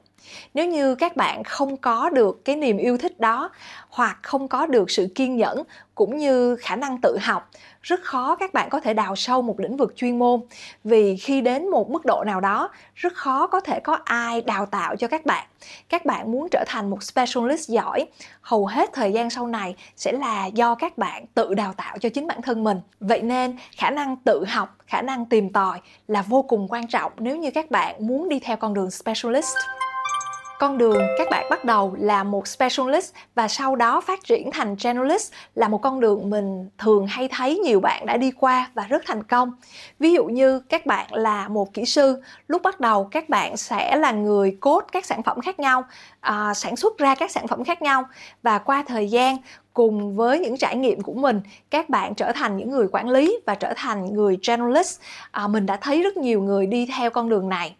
nếu 0.54 0.66
như 0.66 0.94
các 0.94 1.16
bạn 1.16 1.44
không 1.44 1.76
có 1.76 2.10
được 2.10 2.44
cái 2.44 2.56
niềm 2.56 2.78
yêu 2.78 2.98
thích 2.98 3.20
đó, 3.20 3.50
hoặc 3.88 4.18
không 4.22 4.48
có 4.48 4.66
được 4.66 4.90
sự 4.90 5.08
kiên 5.14 5.36
nhẫn, 5.36 5.62
cũng 5.94 6.18
như 6.18 6.56
khả 6.56 6.76
năng 6.76 6.98
tự 7.02 7.18
học, 7.22 7.50
rất 7.82 8.02
khó 8.02 8.34
các 8.34 8.52
bạn 8.52 8.70
có 8.70 8.80
thể 8.80 8.94
đào 8.94 9.16
sâu 9.16 9.42
một 9.42 9.60
lĩnh 9.60 9.76
vực 9.76 9.92
chuyên 9.96 10.18
môn. 10.18 10.40
Vì 10.84 11.16
khi 11.16 11.40
đến 11.40 11.70
một 11.70 11.90
mức 11.90 12.04
độ 12.04 12.24
nào 12.26 12.40
đó, 12.40 12.70
rất 12.94 13.14
khó 13.14 13.46
có 13.46 13.60
thể 13.60 13.80
có 13.80 13.98
ai 14.04 14.40
đào 14.40 14.66
tạo 14.66 14.96
cho 14.96 15.08
các 15.08 15.26
bạn. 15.26 15.46
Các 15.88 16.04
bạn 16.04 16.32
muốn 16.32 16.48
trở 16.50 16.64
thành 16.66 16.90
một 16.90 17.02
specialist 17.02 17.68
giỏi, 17.68 18.06
hầu 18.40 18.66
hết 18.66 18.90
thời 18.92 19.12
gian 19.12 19.30
sau 19.30 19.46
này 19.46 19.74
sẽ 19.96 20.12
là 20.12 20.46
do 20.46 20.74
các 20.74 20.98
bạn 20.98 21.26
tự 21.34 21.54
đào 21.54 21.72
tạo 21.72 21.98
cho 21.98 22.08
chính 22.08 22.26
bản 22.26 22.42
thân 22.42 22.64
mình. 22.64 22.80
Vậy 23.00 23.22
nên, 23.22 23.56
khả 23.76 23.90
năng 23.90 24.16
tự 24.16 24.44
học, 24.48 24.76
khả 24.86 25.02
năng 25.02 25.26
tìm 25.26 25.52
tòi 25.52 25.80
là 26.08 26.22
vô 26.22 26.42
cùng 26.42 26.66
quan 26.68 26.86
trọng 26.86 27.12
nếu 27.18 27.36
như 27.36 27.50
các 27.50 27.70
bạn 27.70 28.06
muốn 28.06 28.28
đi 28.28 28.38
theo 28.38 28.56
con 28.56 28.74
đường 28.74 28.90
specialist 28.90 29.56
con 30.58 30.78
đường 30.78 30.98
các 31.18 31.28
bạn 31.30 31.46
bắt 31.50 31.64
đầu 31.64 31.96
là 31.98 32.24
một 32.24 32.48
specialist 32.48 33.12
và 33.34 33.48
sau 33.48 33.76
đó 33.76 34.00
phát 34.00 34.24
triển 34.24 34.50
thành 34.50 34.76
generalist 34.82 35.32
là 35.54 35.68
một 35.68 35.78
con 35.78 36.00
đường 36.00 36.30
mình 36.30 36.68
thường 36.78 37.06
hay 37.06 37.28
thấy 37.28 37.58
nhiều 37.58 37.80
bạn 37.80 38.06
đã 38.06 38.16
đi 38.16 38.30
qua 38.30 38.70
và 38.74 38.86
rất 38.88 39.02
thành 39.06 39.22
công. 39.22 39.52
Ví 39.98 40.12
dụ 40.12 40.24
như 40.24 40.58
các 40.58 40.86
bạn 40.86 41.14
là 41.14 41.48
một 41.48 41.74
kỹ 41.74 41.84
sư 41.84 42.22
lúc 42.48 42.62
bắt 42.62 42.80
đầu 42.80 43.04
các 43.04 43.28
bạn 43.28 43.56
sẽ 43.56 43.96
là 43.96 44.12
người 44.12 44.56
cốt 44.60 44.84
các 44.92 45.04
sản 45.04 45.22
phẩm 45.22 45.40
khác 45.40 45.60
nhau 45.60 45.84
à, 46.20 46.54
sản 46.54 46.76
xuất 46.76 46.98
ra 46.98 47.14
các 47.14 47.30
sản 47.30 47.46
phẩm 47.46 47.64
khác 47.64 47.82
nhau 47.82 48.04
và 48.42 48.58
qua 48.58 48.84
thời 48.86 49.08
gian 49.08 49.36
cùng 49.74 50.16
với 50.16 50.40
những 50.40 50.56
trải 50.56 50.76
nghiệm 50.76 51.00
của 51.00 51.14
mình 51.14 51.40
các 51.70 51.88
bạn 51.88 52.14
trở 52.14 52.32
thành 52.32 52.56
những 52.56 52.70
người 52.70 52.88
quản 52.92 53.08
lý 53.08 53.38
và 53.46 53.54
trở 53.54 53.72
thành 53.76 54.14
người 54.14 54.38
generalist. 54.46 55.00
À, 55.30 55.48
mình 55.48 55.66
đã 55.66 55.76
thấy 55.76 56.02
rất 56.02 56.16
nhiều 56.16 56.42
người 56.42 56.66
đi 56.66 56.88
theo 56.96 57.10
con 57.10 57.28
đường 57.28 57.48
này 57.48 57.76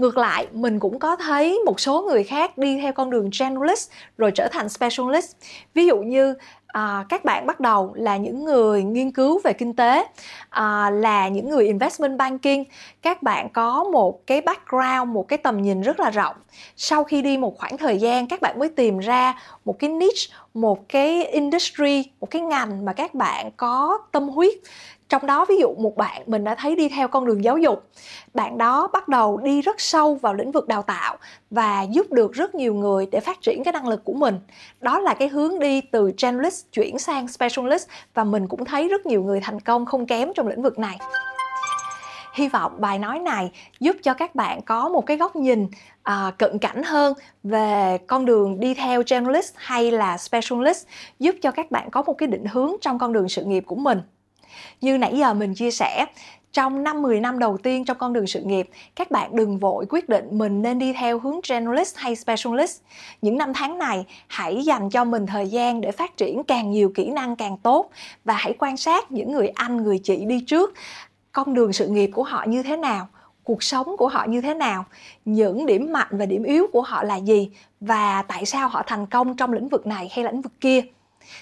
ngược 0.00 0.18
lại 0.18 0.46
mình 0.52 0.80
cũng 0.80 0.98
có 0.98 1.16
thấy 1.16 1.60
một 1.66 1.80
số 1.80 2.02
người 2.02 2.24
khác 2.24 2.58
đi 2.58 2.78
theo 2.80 2.92
con 2.92 3.10
đường 3.10 3.30
generalist 3.40 3.90
rồi 4.18 4.30
trở 4.30 4.48
thành 4.52 4.68
specialist. 4.68 5.36
Ví 5.74 5.86
dụ 5.86 5.96
như 5.96 6.34
à, 6.66 7.04
các 7.08 7.24
bạn 7.24 7.46
bắt 7.46 7.60
đầu 7.60 7.92
là 7.94 8.16
những 8.16 8.44
người 8.44 8.82
nghiên 8.82 9.10
cứu 9.10 9.40
về 9.44 9.52
kinh 9.52 9.76
tế 9.76 10.06
à, 10.50 10.90
là 10.90 11.28
những 11.28 11.48
người 11.48 11.66
investment 11.66 12.18
banking. 12.18 12.62
Các 13.02 13.22
bạn 13.22 13.48
có 13.48 13.84
một 13.84 14.26
cái 14.26 14.40
background 14.40 15.14
một 15.14 15.28
cái 15.28 15.38
tầm 15.38 15.62
nhìn 15.62 15.80
rất 15.80 16.00
là 16.00 16.10
rộng. 16.10 16.36
Sau 16.76 17.04
khi 17.04 17.22
đi 17.22 17.38
một 17.38 17.58
khoảng 17.58 17.78
thời 17.78 17.98
gian 17.98 18.28
các 18.28 18.40
bạn 18.40 18.58
mới 18.58 18.68
tìm 18.68 18.98
ra 18.98 19.34
một 19.64 19.78
cái 19.78 19.90
niche 19.90 20.34
một 20.54 20.88
cái 20.88 21.24
industry 21.24 22.04
một 22.20 22.30
cái 22.30 22.42
ngành 22.42 22.84
mà 22.84 22.92
các 22.92 23.14
bạn 23.14 23.50
có 23.56 23.98
tâm 24.12 24.28
huyết 24.28 24.54
trong 25.10 25.26
đó 25.26 25.44
ví 25.48 25.56
dụ 25.56 25.74
một 25.74 25.96
bạn 25.96 26.22
mình 26.26 26.44
đã 26.44 26.54
thấy 26.54 26.76
đi 26.76 26.88
theo 26.88 27.08
con 27.08 27.26
đường 27.26 27.44
giáo 27.44 27.58
dục 27.58 27.90
bạn 28.34 28.58
đó 28.58 28.88
bắt 28.92 29.08
đầu 29.08 29.36
đi 29.36 29.62
rất 29.62 29.80
sâu 29.80 30.14
vào 30.14 30.34
lĩnh 30.34 30.52
vực 30.52 30.68
đào 30.68 30.82
tạo 30.82 31.16
và 31.50 31.82
giúp 31.82 32.12
được 32.12 32.32
rất 32.32 32.54
nhiều 32.54 32.74
người 32.74 33.06
để 33.12 33.20
phát 33.20 33.40
triển 33.42 33.64
cái 33.64 33.72
năng 33.72 33.88
lực 33.88 34.04
của 34.04 34.12
mình. 34.12 34.40
Đó 34.80 34.98
là 34.98 35.14
cái 35.14 35.28
hướng 35.28 35.58
đi 35.58 35.80
từ 35.80 36.12
generalist 36.22 36.64
chuyển 36.72 36.98
sang 36.98 37.28
specialist 37.28 37.88
và 38.14 38.24
mình 38.24 38.48
cũng 38.48 38.64
thấy 38.64 38.88
rất 38.88 39.06
nhiều 39.06 39.22
người 39.22 39.40
thành 39.40 39.60
công 39.60 39.86
không 39.86 40.06
kém 40.06 40.32
trong 40.34 40.48
lĩnh 40.48 40.62
vực 40.62 40.78
này. 40.78 40.98
Hy 42.34 42.48
vọng 42.48 42.72
bài 42.78 42.98
nói 42.98 43.18
này 43.18 43.50
giúp 43.80 43.96
cho 44.02 44.14
các 44.14 44.34
bạn 44.34 44.62
có 44.62 44.88
một 44.88 45.06
cái 45.06 45.16
góc 45.16 45.36
nhìn 45.36 45.66
à, 46.02 46.32
cận 46.38 46.58
cảnh 46.58 46.82
hơn 46.82 47.14
về 47.42 47.98
con 48.06 48.24
đường 48.24 48.60
đi 48.60 48.74
theo 48.74 49.02
generalist 49.06 49.54
hay 49.56 49.90
là 49.90 50.18
specialist 50.18 50.86
giúp 51.18 51.34
cho 51.42 51.50
các 51.50 51.70
bạn 51.70 51.90
có 51.90 52.02
một 52.02 52.12
cái 52.12 52.26
định 52.26 52.44
hướng 52.44 52.72
trong 52.80 52.98
con 52.98 53.12
đường 53.12 53.28
sự 53.28 53.44
nghiệp 53.44 53.64
của 53.66 53.76
mình 53.76 54.00
như 54.80 54.98
nãy 54.98 55.18
giờ 55.18 55.34
mình 55.34 55.54
chia 55.54 55.70
sẻ, 55.70 56.06
trong 56.52 56.84
5-10 56.84 57.20
năm 57.20 57.38
đầu 57.38 57.58
tiên 57.58 57.84
trong 57.84 57.98
con 57.98 58.12
đường 58.12 58.26
sự 58.26 58.40
nghiệp, 58.40 58.68
các 58.96 59.10
bạn 59.10 59.36
đừng 59.36 59.58
vội 59.58 59.86
quyết 59.88 60.08
định 60.08 60.24
mình 60.30 60.62
nên 60.62 60.78
đi 60.78 60.92
theo 60.92 61.18
hướng 61.18 61.40
generalist 61.48 61.96
hay 61.96 62.16
specialist. 62.16 62.80
Những 63.22 63.38
năm 63.38 63.52
tháng 63.54 63.78
này, 63.78 64.04
hãy 64.28 64.62
dành 64.64 64.90
cho 64.90 65.04
mình 65.04 65.26
thời 65.26 65.48
gian 65.48 65.80
để 65.80 65.92
phát 65.92 66.16
triển 66.16 66.44
càng 66.44 66.70
nhiều 66.70 66.92
kỹ 66.94 67.10
năng 67.10 67.36
càng 67.36 67.56
tốt 67.56 67.90
và 68.24 68.34
hãy 68.34 68.54
quan 68.58 68.76
sát 68.76 69.12
những 69.12 69.32
người 69.32 69.48
anh, 69.48 69.76
người 69.76 69.98
chị 69.98 70.24
đi 70.24 70.40
trước, 70.40 70.74
con 71.32 71.54
đường 71.54 71.72
sự 71.72 71.88
nghiệp 71.88 72.10
của 72.14 72.22
họ 72.22 72.44
như 72.48 72.62
thế 72.62 72.76
nào, 72.76 73.08
cuộc 73.44 73.62
sống 73.62 73.96
của 73.96 74.08
họ 74.08 74.24
như 74.28 74.40
thế 74.40 74.54
nào, 74.54 74.84
những 75.24 75.66
điểm 75.66 75.92
mạnh 75.92 76.08
và 76.10 76.26
điểm 76.26 76.42
yếu 76.42 76.66
của 76.72 76.82
họ 76.82 77.02
là 77.02 77.16
gì 77.16 77.50
và 77.80 78.22
tại 78.22 78.46
sao 78.46 78.68
họ 78.68 78.82
thành 78.86 79.06
công 79.06 79.36
trong 79.36 79.52
lĩnh 79.52 79.68
vực 79.68 79.86
này 79.86 80.08
hay 80.12 80.24
lĩnh 80.24 80.40
vực 80.40 80.52
kia 80.60 80.82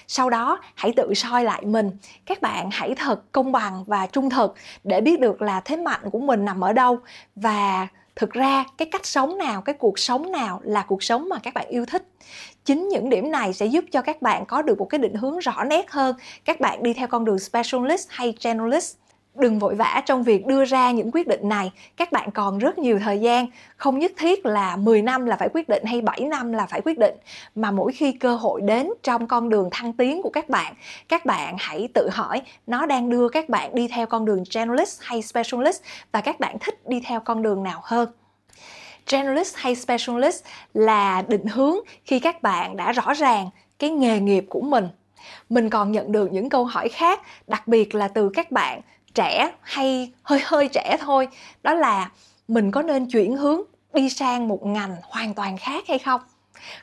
sau 0.07 0.29
đó, 0.29 0.59
hãy 0.75 0.93
tự 0.95 1.13
soi 1.13 1.43
lại 1.43 1.65
mình. 1.65 1.91
Các 2.25 2.41
bạn 2.41 2.69
hãy 2.71 2.95
thật 2.95 3.31
công 3.31 3.51
bằng 3.51 3.83
và 3.87 4.07
trung 4.07 4.29
thực 4.29 4.55
để 4.83 5.01
biết 5.01 5.19
được 5.19 5.41
là 5.41 5.59
thế 5.59 5.75
mạnh 5.75 6.09
của 6.11 6.19
mình 6.19 6.45
nằm 6.45 6.63
ở 6.63 6.73
đâu. 6.73 6.99
Và 7.35 7.87
thực 8.15 8.31
ra, 8.31 8.65
cái 8.77 8.87
cách 8.91 9.05
sống 9.05 9.37
nào, 9.37 9.61
cái 9.61 9.75
cuộc 9.79 9.99
sống 9.99 10.31
nào 10.31 10.61
là 10.63 10.85
cuộc 10.87 11.03
sống 11.03 11.29
mà 11.29 11.39
các 11.43 11.53
bạn 11.53 11.67
yêu 11.67 11.85
thích. 11.85 12.07
Chính 12.65 12.87
những 12.87 13.09
điểm 13.09 13.31
này 13.31 13.53
sẽ 13.53 13.65
giúp 13.65 13.85
cho 13.91 14.01
các 14.01 14.21
bạn 14.21 14.45
có 14.45 14.61
được 14.61 14.79
một 14.79 14.85
cái 14.85 14.99
định 14.99 15.13
hướng 15.13 15.39
rõ 15.39 15.63
nét 15.63 15.91
hơn. 15.91 16.15
Các 16.45 16.59
bạn 16.59 16.83
đi 16.83 16.93
theo 16.93 17.07
con 17.07 17.25
đường 17.25 17.39
specialist 17.39 18.07
hay 18.09 18.33
generalist 18.43 18.95
đừng 19.39 19.59
vội 19.59 19.75
vã 19.75 20.01
trong 20.05 20.23
việc 20.23 20.45
đưa 20.45 20.65
ra 20.65 20.91
những 20.91 21.11
quyết 21.11 21.27
định 21.27 21.49
này. 21.49 21.71
Các 21.97 22.11
bạn 22.11 22.31
còn 22.31 22.57
rất 22.57 22.77
nhiều 22.77 22.99
thời 22.99 23.19
gian. 23.19 23.47
Không 23.77 23.99
nhất 23.99 24.11
thiết 24.17 24.45
là 24.45 24.75
10 24.75 25.01
năm 25.01 25.25
là 25.25 25.35
phải 25.35 25.49
quyết 25.53 25.69
định 25.69 25.83
hay 25.85 26.01
7 26.01 26.19
năm 26.19 26.53
là 26.53 26.65
phải 26.65 26.81
quyết 26.81 26.97
định. 26.97 27.15
Mà 27.55 27.71
mỗi 27.71 27.91
khi 27.91 28.11
cơ 28.11 28.35
hội 28.35 28.61
đến 28.61 28.89
trong 29.03 29.27
con 29.27 29.49
đường 29.49 29.69
thăng 29.71 29.93
tiến 29.93 30.21
của 30.21 30.29
các 30.29 30.49
bạn 30.49 30.73
các 31.09 31.25
bạn 31.25 31.55
hãy 31.59 31.87
tự 31.93 32.09
hỏi, 32.09 32.41
nó 32.67 32.85
đang 32.85 33.09
đưa 33.09 33.29
các 33.29 33.49
bạn 33.49 33.75
đi 33.75 33.87
theo 33.87 34.05
con 34.05 34.25
đường 34.25 34.43
generalist 34.53 34.99
hay 35.01 35.21
specialist? 35.21 35.81
Và 36.11 36.21
các 36.21 36.39
bạn 36.39 36.57
thích 36.59 36.87
đi 36.87 37.01
theo 37.05 37.19
con 37.19 37.41
đường 37.41 37.63
nào 37.63 37.81
hơn? 37.83 38.09
Generalist 39.11 39.55
hay 39.57 39.75
specialist 39.75 40.43
là 40.73 41.21
định 41.27 41.45
hướng 41.45 41.75
khi 42.05 42.19
các 42.19 42.41
bạn 42.41 42.77
đã 42.77 42.91
rõ 42.91 43.13
ràng 43.13 43.49
cái 43.79 43.89
nghề 43.89 44.19
nghiệp 44.19 44.45
của 44.49 44.61
mình. 44.61 44.87
Mình 45.49 45.69
còn 45.69 45.91
nhận 45.91 46.11
được 46.11 46.33
những 46.33 46.49
câu 46.49 46.65
hỏi 46.65 46.89
khác, 46.89 47.21
đặc 47.47 47.67
biệt 47.67 47.95
là 47.95 48.07
từ 48.07 48.29
các 48.33 48.51
bạn 48.51 48.81
trẻ 49.19 49.51
hay 49.61 50.11
hơi 50.23 50.41
hơi 50.45 50.67
trẻ 50.67 50.97
thôi 50.99 51.27
đó 51.63 51.73
là 51.73 52.11
mình 52.47 52.71
có 52.71 52.81
nên 52.81 53.05
chuyển 53.05 53.35
hướng 53.35 53.61
đi 53.93 54.09
sang 54.09 54.47
một 54.47 54.65
ngành 54.65 54.95
hoàn 55.03 55.33
toàn 55.33 55.57
khác 55.57 55.83
hay 55.87 55.99
không? 55.99 56.21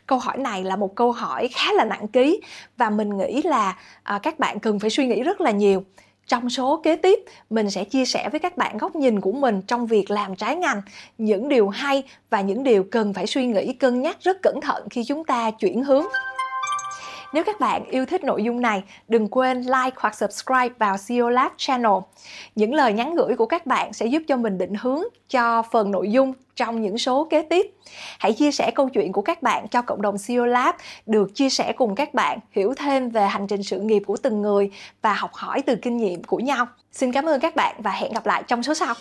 Câu 0.07 0.19
hỏi 0.19 0.39
này 0.39 0.65
là 0.65 0.77
một 0.77 0.95
câu 0.95 1.13
hỏi 1.13 1.49
khá 1.55 1.73
là 1.73 1.85
nặng 1.85 2.09
ký 2.09 2.41
và 2.77 2.91
mình 2.91 3.19
nghĩ 3.19 3.43
là 3.43 3.77
à, 4.03 4.19
các 4.23 4.39
bạn 4.39 4.61
cần 4.61 4.79
phải 4.79 4.91
suy 4.91 5.07
nghĩ 5.07 5.23
rất 5.23 5.41
là 5.41 5.51
nhiều. 5.51 5.85
Trong 6.27 6.51
số 6.51 6.81
kế 6.85 6.97
tiếp 6.97 7.19
mình 7.51 7.71
sẽ 7.71 7.85
chia 7.85 8.05
sẻ 8.05 8.29
với 8.29 8.41
các 8.41 8.57
bạn 8.57 8.79
góc 8.79 8.97
nhìn 8.97 9.21
của 9.21 9.33
mình 9.33 9.63
trong 9.63 9.87
việc 9.87 10.11
làm 10.11 10.37
trái 10.37 10.57
ngành 10.57 10.83
những 11.19 11.49
điều 11.49 11.69
hay 11.69 12.03
và 12.31 12.41
những 12.41 12.63
điều 12.63 12.85
cần 12.91 13.15
phải 13.15 13.27
suy 13.27 13.47
nghĩ 13.47 13.73
cân 13.73 14.03
nhắc 14.03 14.17
rất 14.21 14.43
cẩn 14.43 14.61
thận 14.61 14.89
khi 14.91 15.05
chúng 15.05 15.25
ta 15.25 15.51
chuyển 15.51 15.85
hướng. 15.85 16.05
Nếu 17.33 17.45
các 17.45 17.61
bạn 17.61 17.85
yêu 17.85 18.07
thích 18.07 18.25
nội 18.25 18.43
dung 18.43 18.61
này, 18.61 18.83
đừng 19.09 19.29
quên 19.29 19.61
like 19.61 19.97
hoặc 19.97 20.15
subscribe 20.15 20.75
vào 20.79 20.97
CEO 21.09 21.29
Lab 21.31 21.53
channel. 21.57 21.93
Những 22.55 22.75
lời 22.75 22.93
nhắn 22.93 23.15
gửi 23.15 23.37
của 23.37 23.47
các 23.47 23.67
bạn 23.67 23.93
sẽ 23.93 24.07
giúp 24.07 24.23
cho 24.29 24.37
mình 24.37 24.59
định 24.59 24.75
hướng 24.81 25.03
cho 25.29 25.63
phần 25.63 25.91
nội 25.91 26.11
dung 26.11 26.33
trong 26.57 26.83
những 26.83 26.99
số 26.99 27.27
kế 27.31 27.43
tiếp. 27.43 27.67
Hãy 28.19 28.33
chia 28.33 28.51
sẻ 28.51 28.71
câu 28.75 28.89
chuyện 28.89 29.13
của 29.13 29.23
các 29.23 29.43
bạn 29.43 29.69
cho 29.69 29.83
cộng 29.83 30.03
đồng 30.03 30.17
CEO 30.27 30.47
Lab 30.47 30.75
được 31.07 31.35
chia 31.35 31.51
sẻ 31.51 31.73
cùng 31.73 31.95
các 31.95 32.15
bạn 32.15 32.39
hiểu 32.53 32.75
thêm 32.77 33.11
về 33.11 33.27
hành 33.27 33.47
trình 33.47 33.63
sự 33.63 33.81
nghiệp 33.81 34.03
của 34.07 34.17
từng 34.17 34.43
người 34.43 34.71
và 35.03 35.15
học 35.15 35.31
hỏi 35.35 35.63
từ 35.63 35.77
kinh 35.77 35.97
nghiệm 35.97 36.25
của 36.25 36.39
nhau. 36.39 36.67
Xin 36.93 37.13
cảm 37.13 37.25
ơn 37.25 37.41
các 37.41 37.57
bạn 37.57 37.77
và 37.79 37.91
hẹn 37.91 38.13
gặp 38.13 38.27
lại 38.27 38.43
trong 38.47 38.63
số 38.63 38.75
sau. 38.75 38.95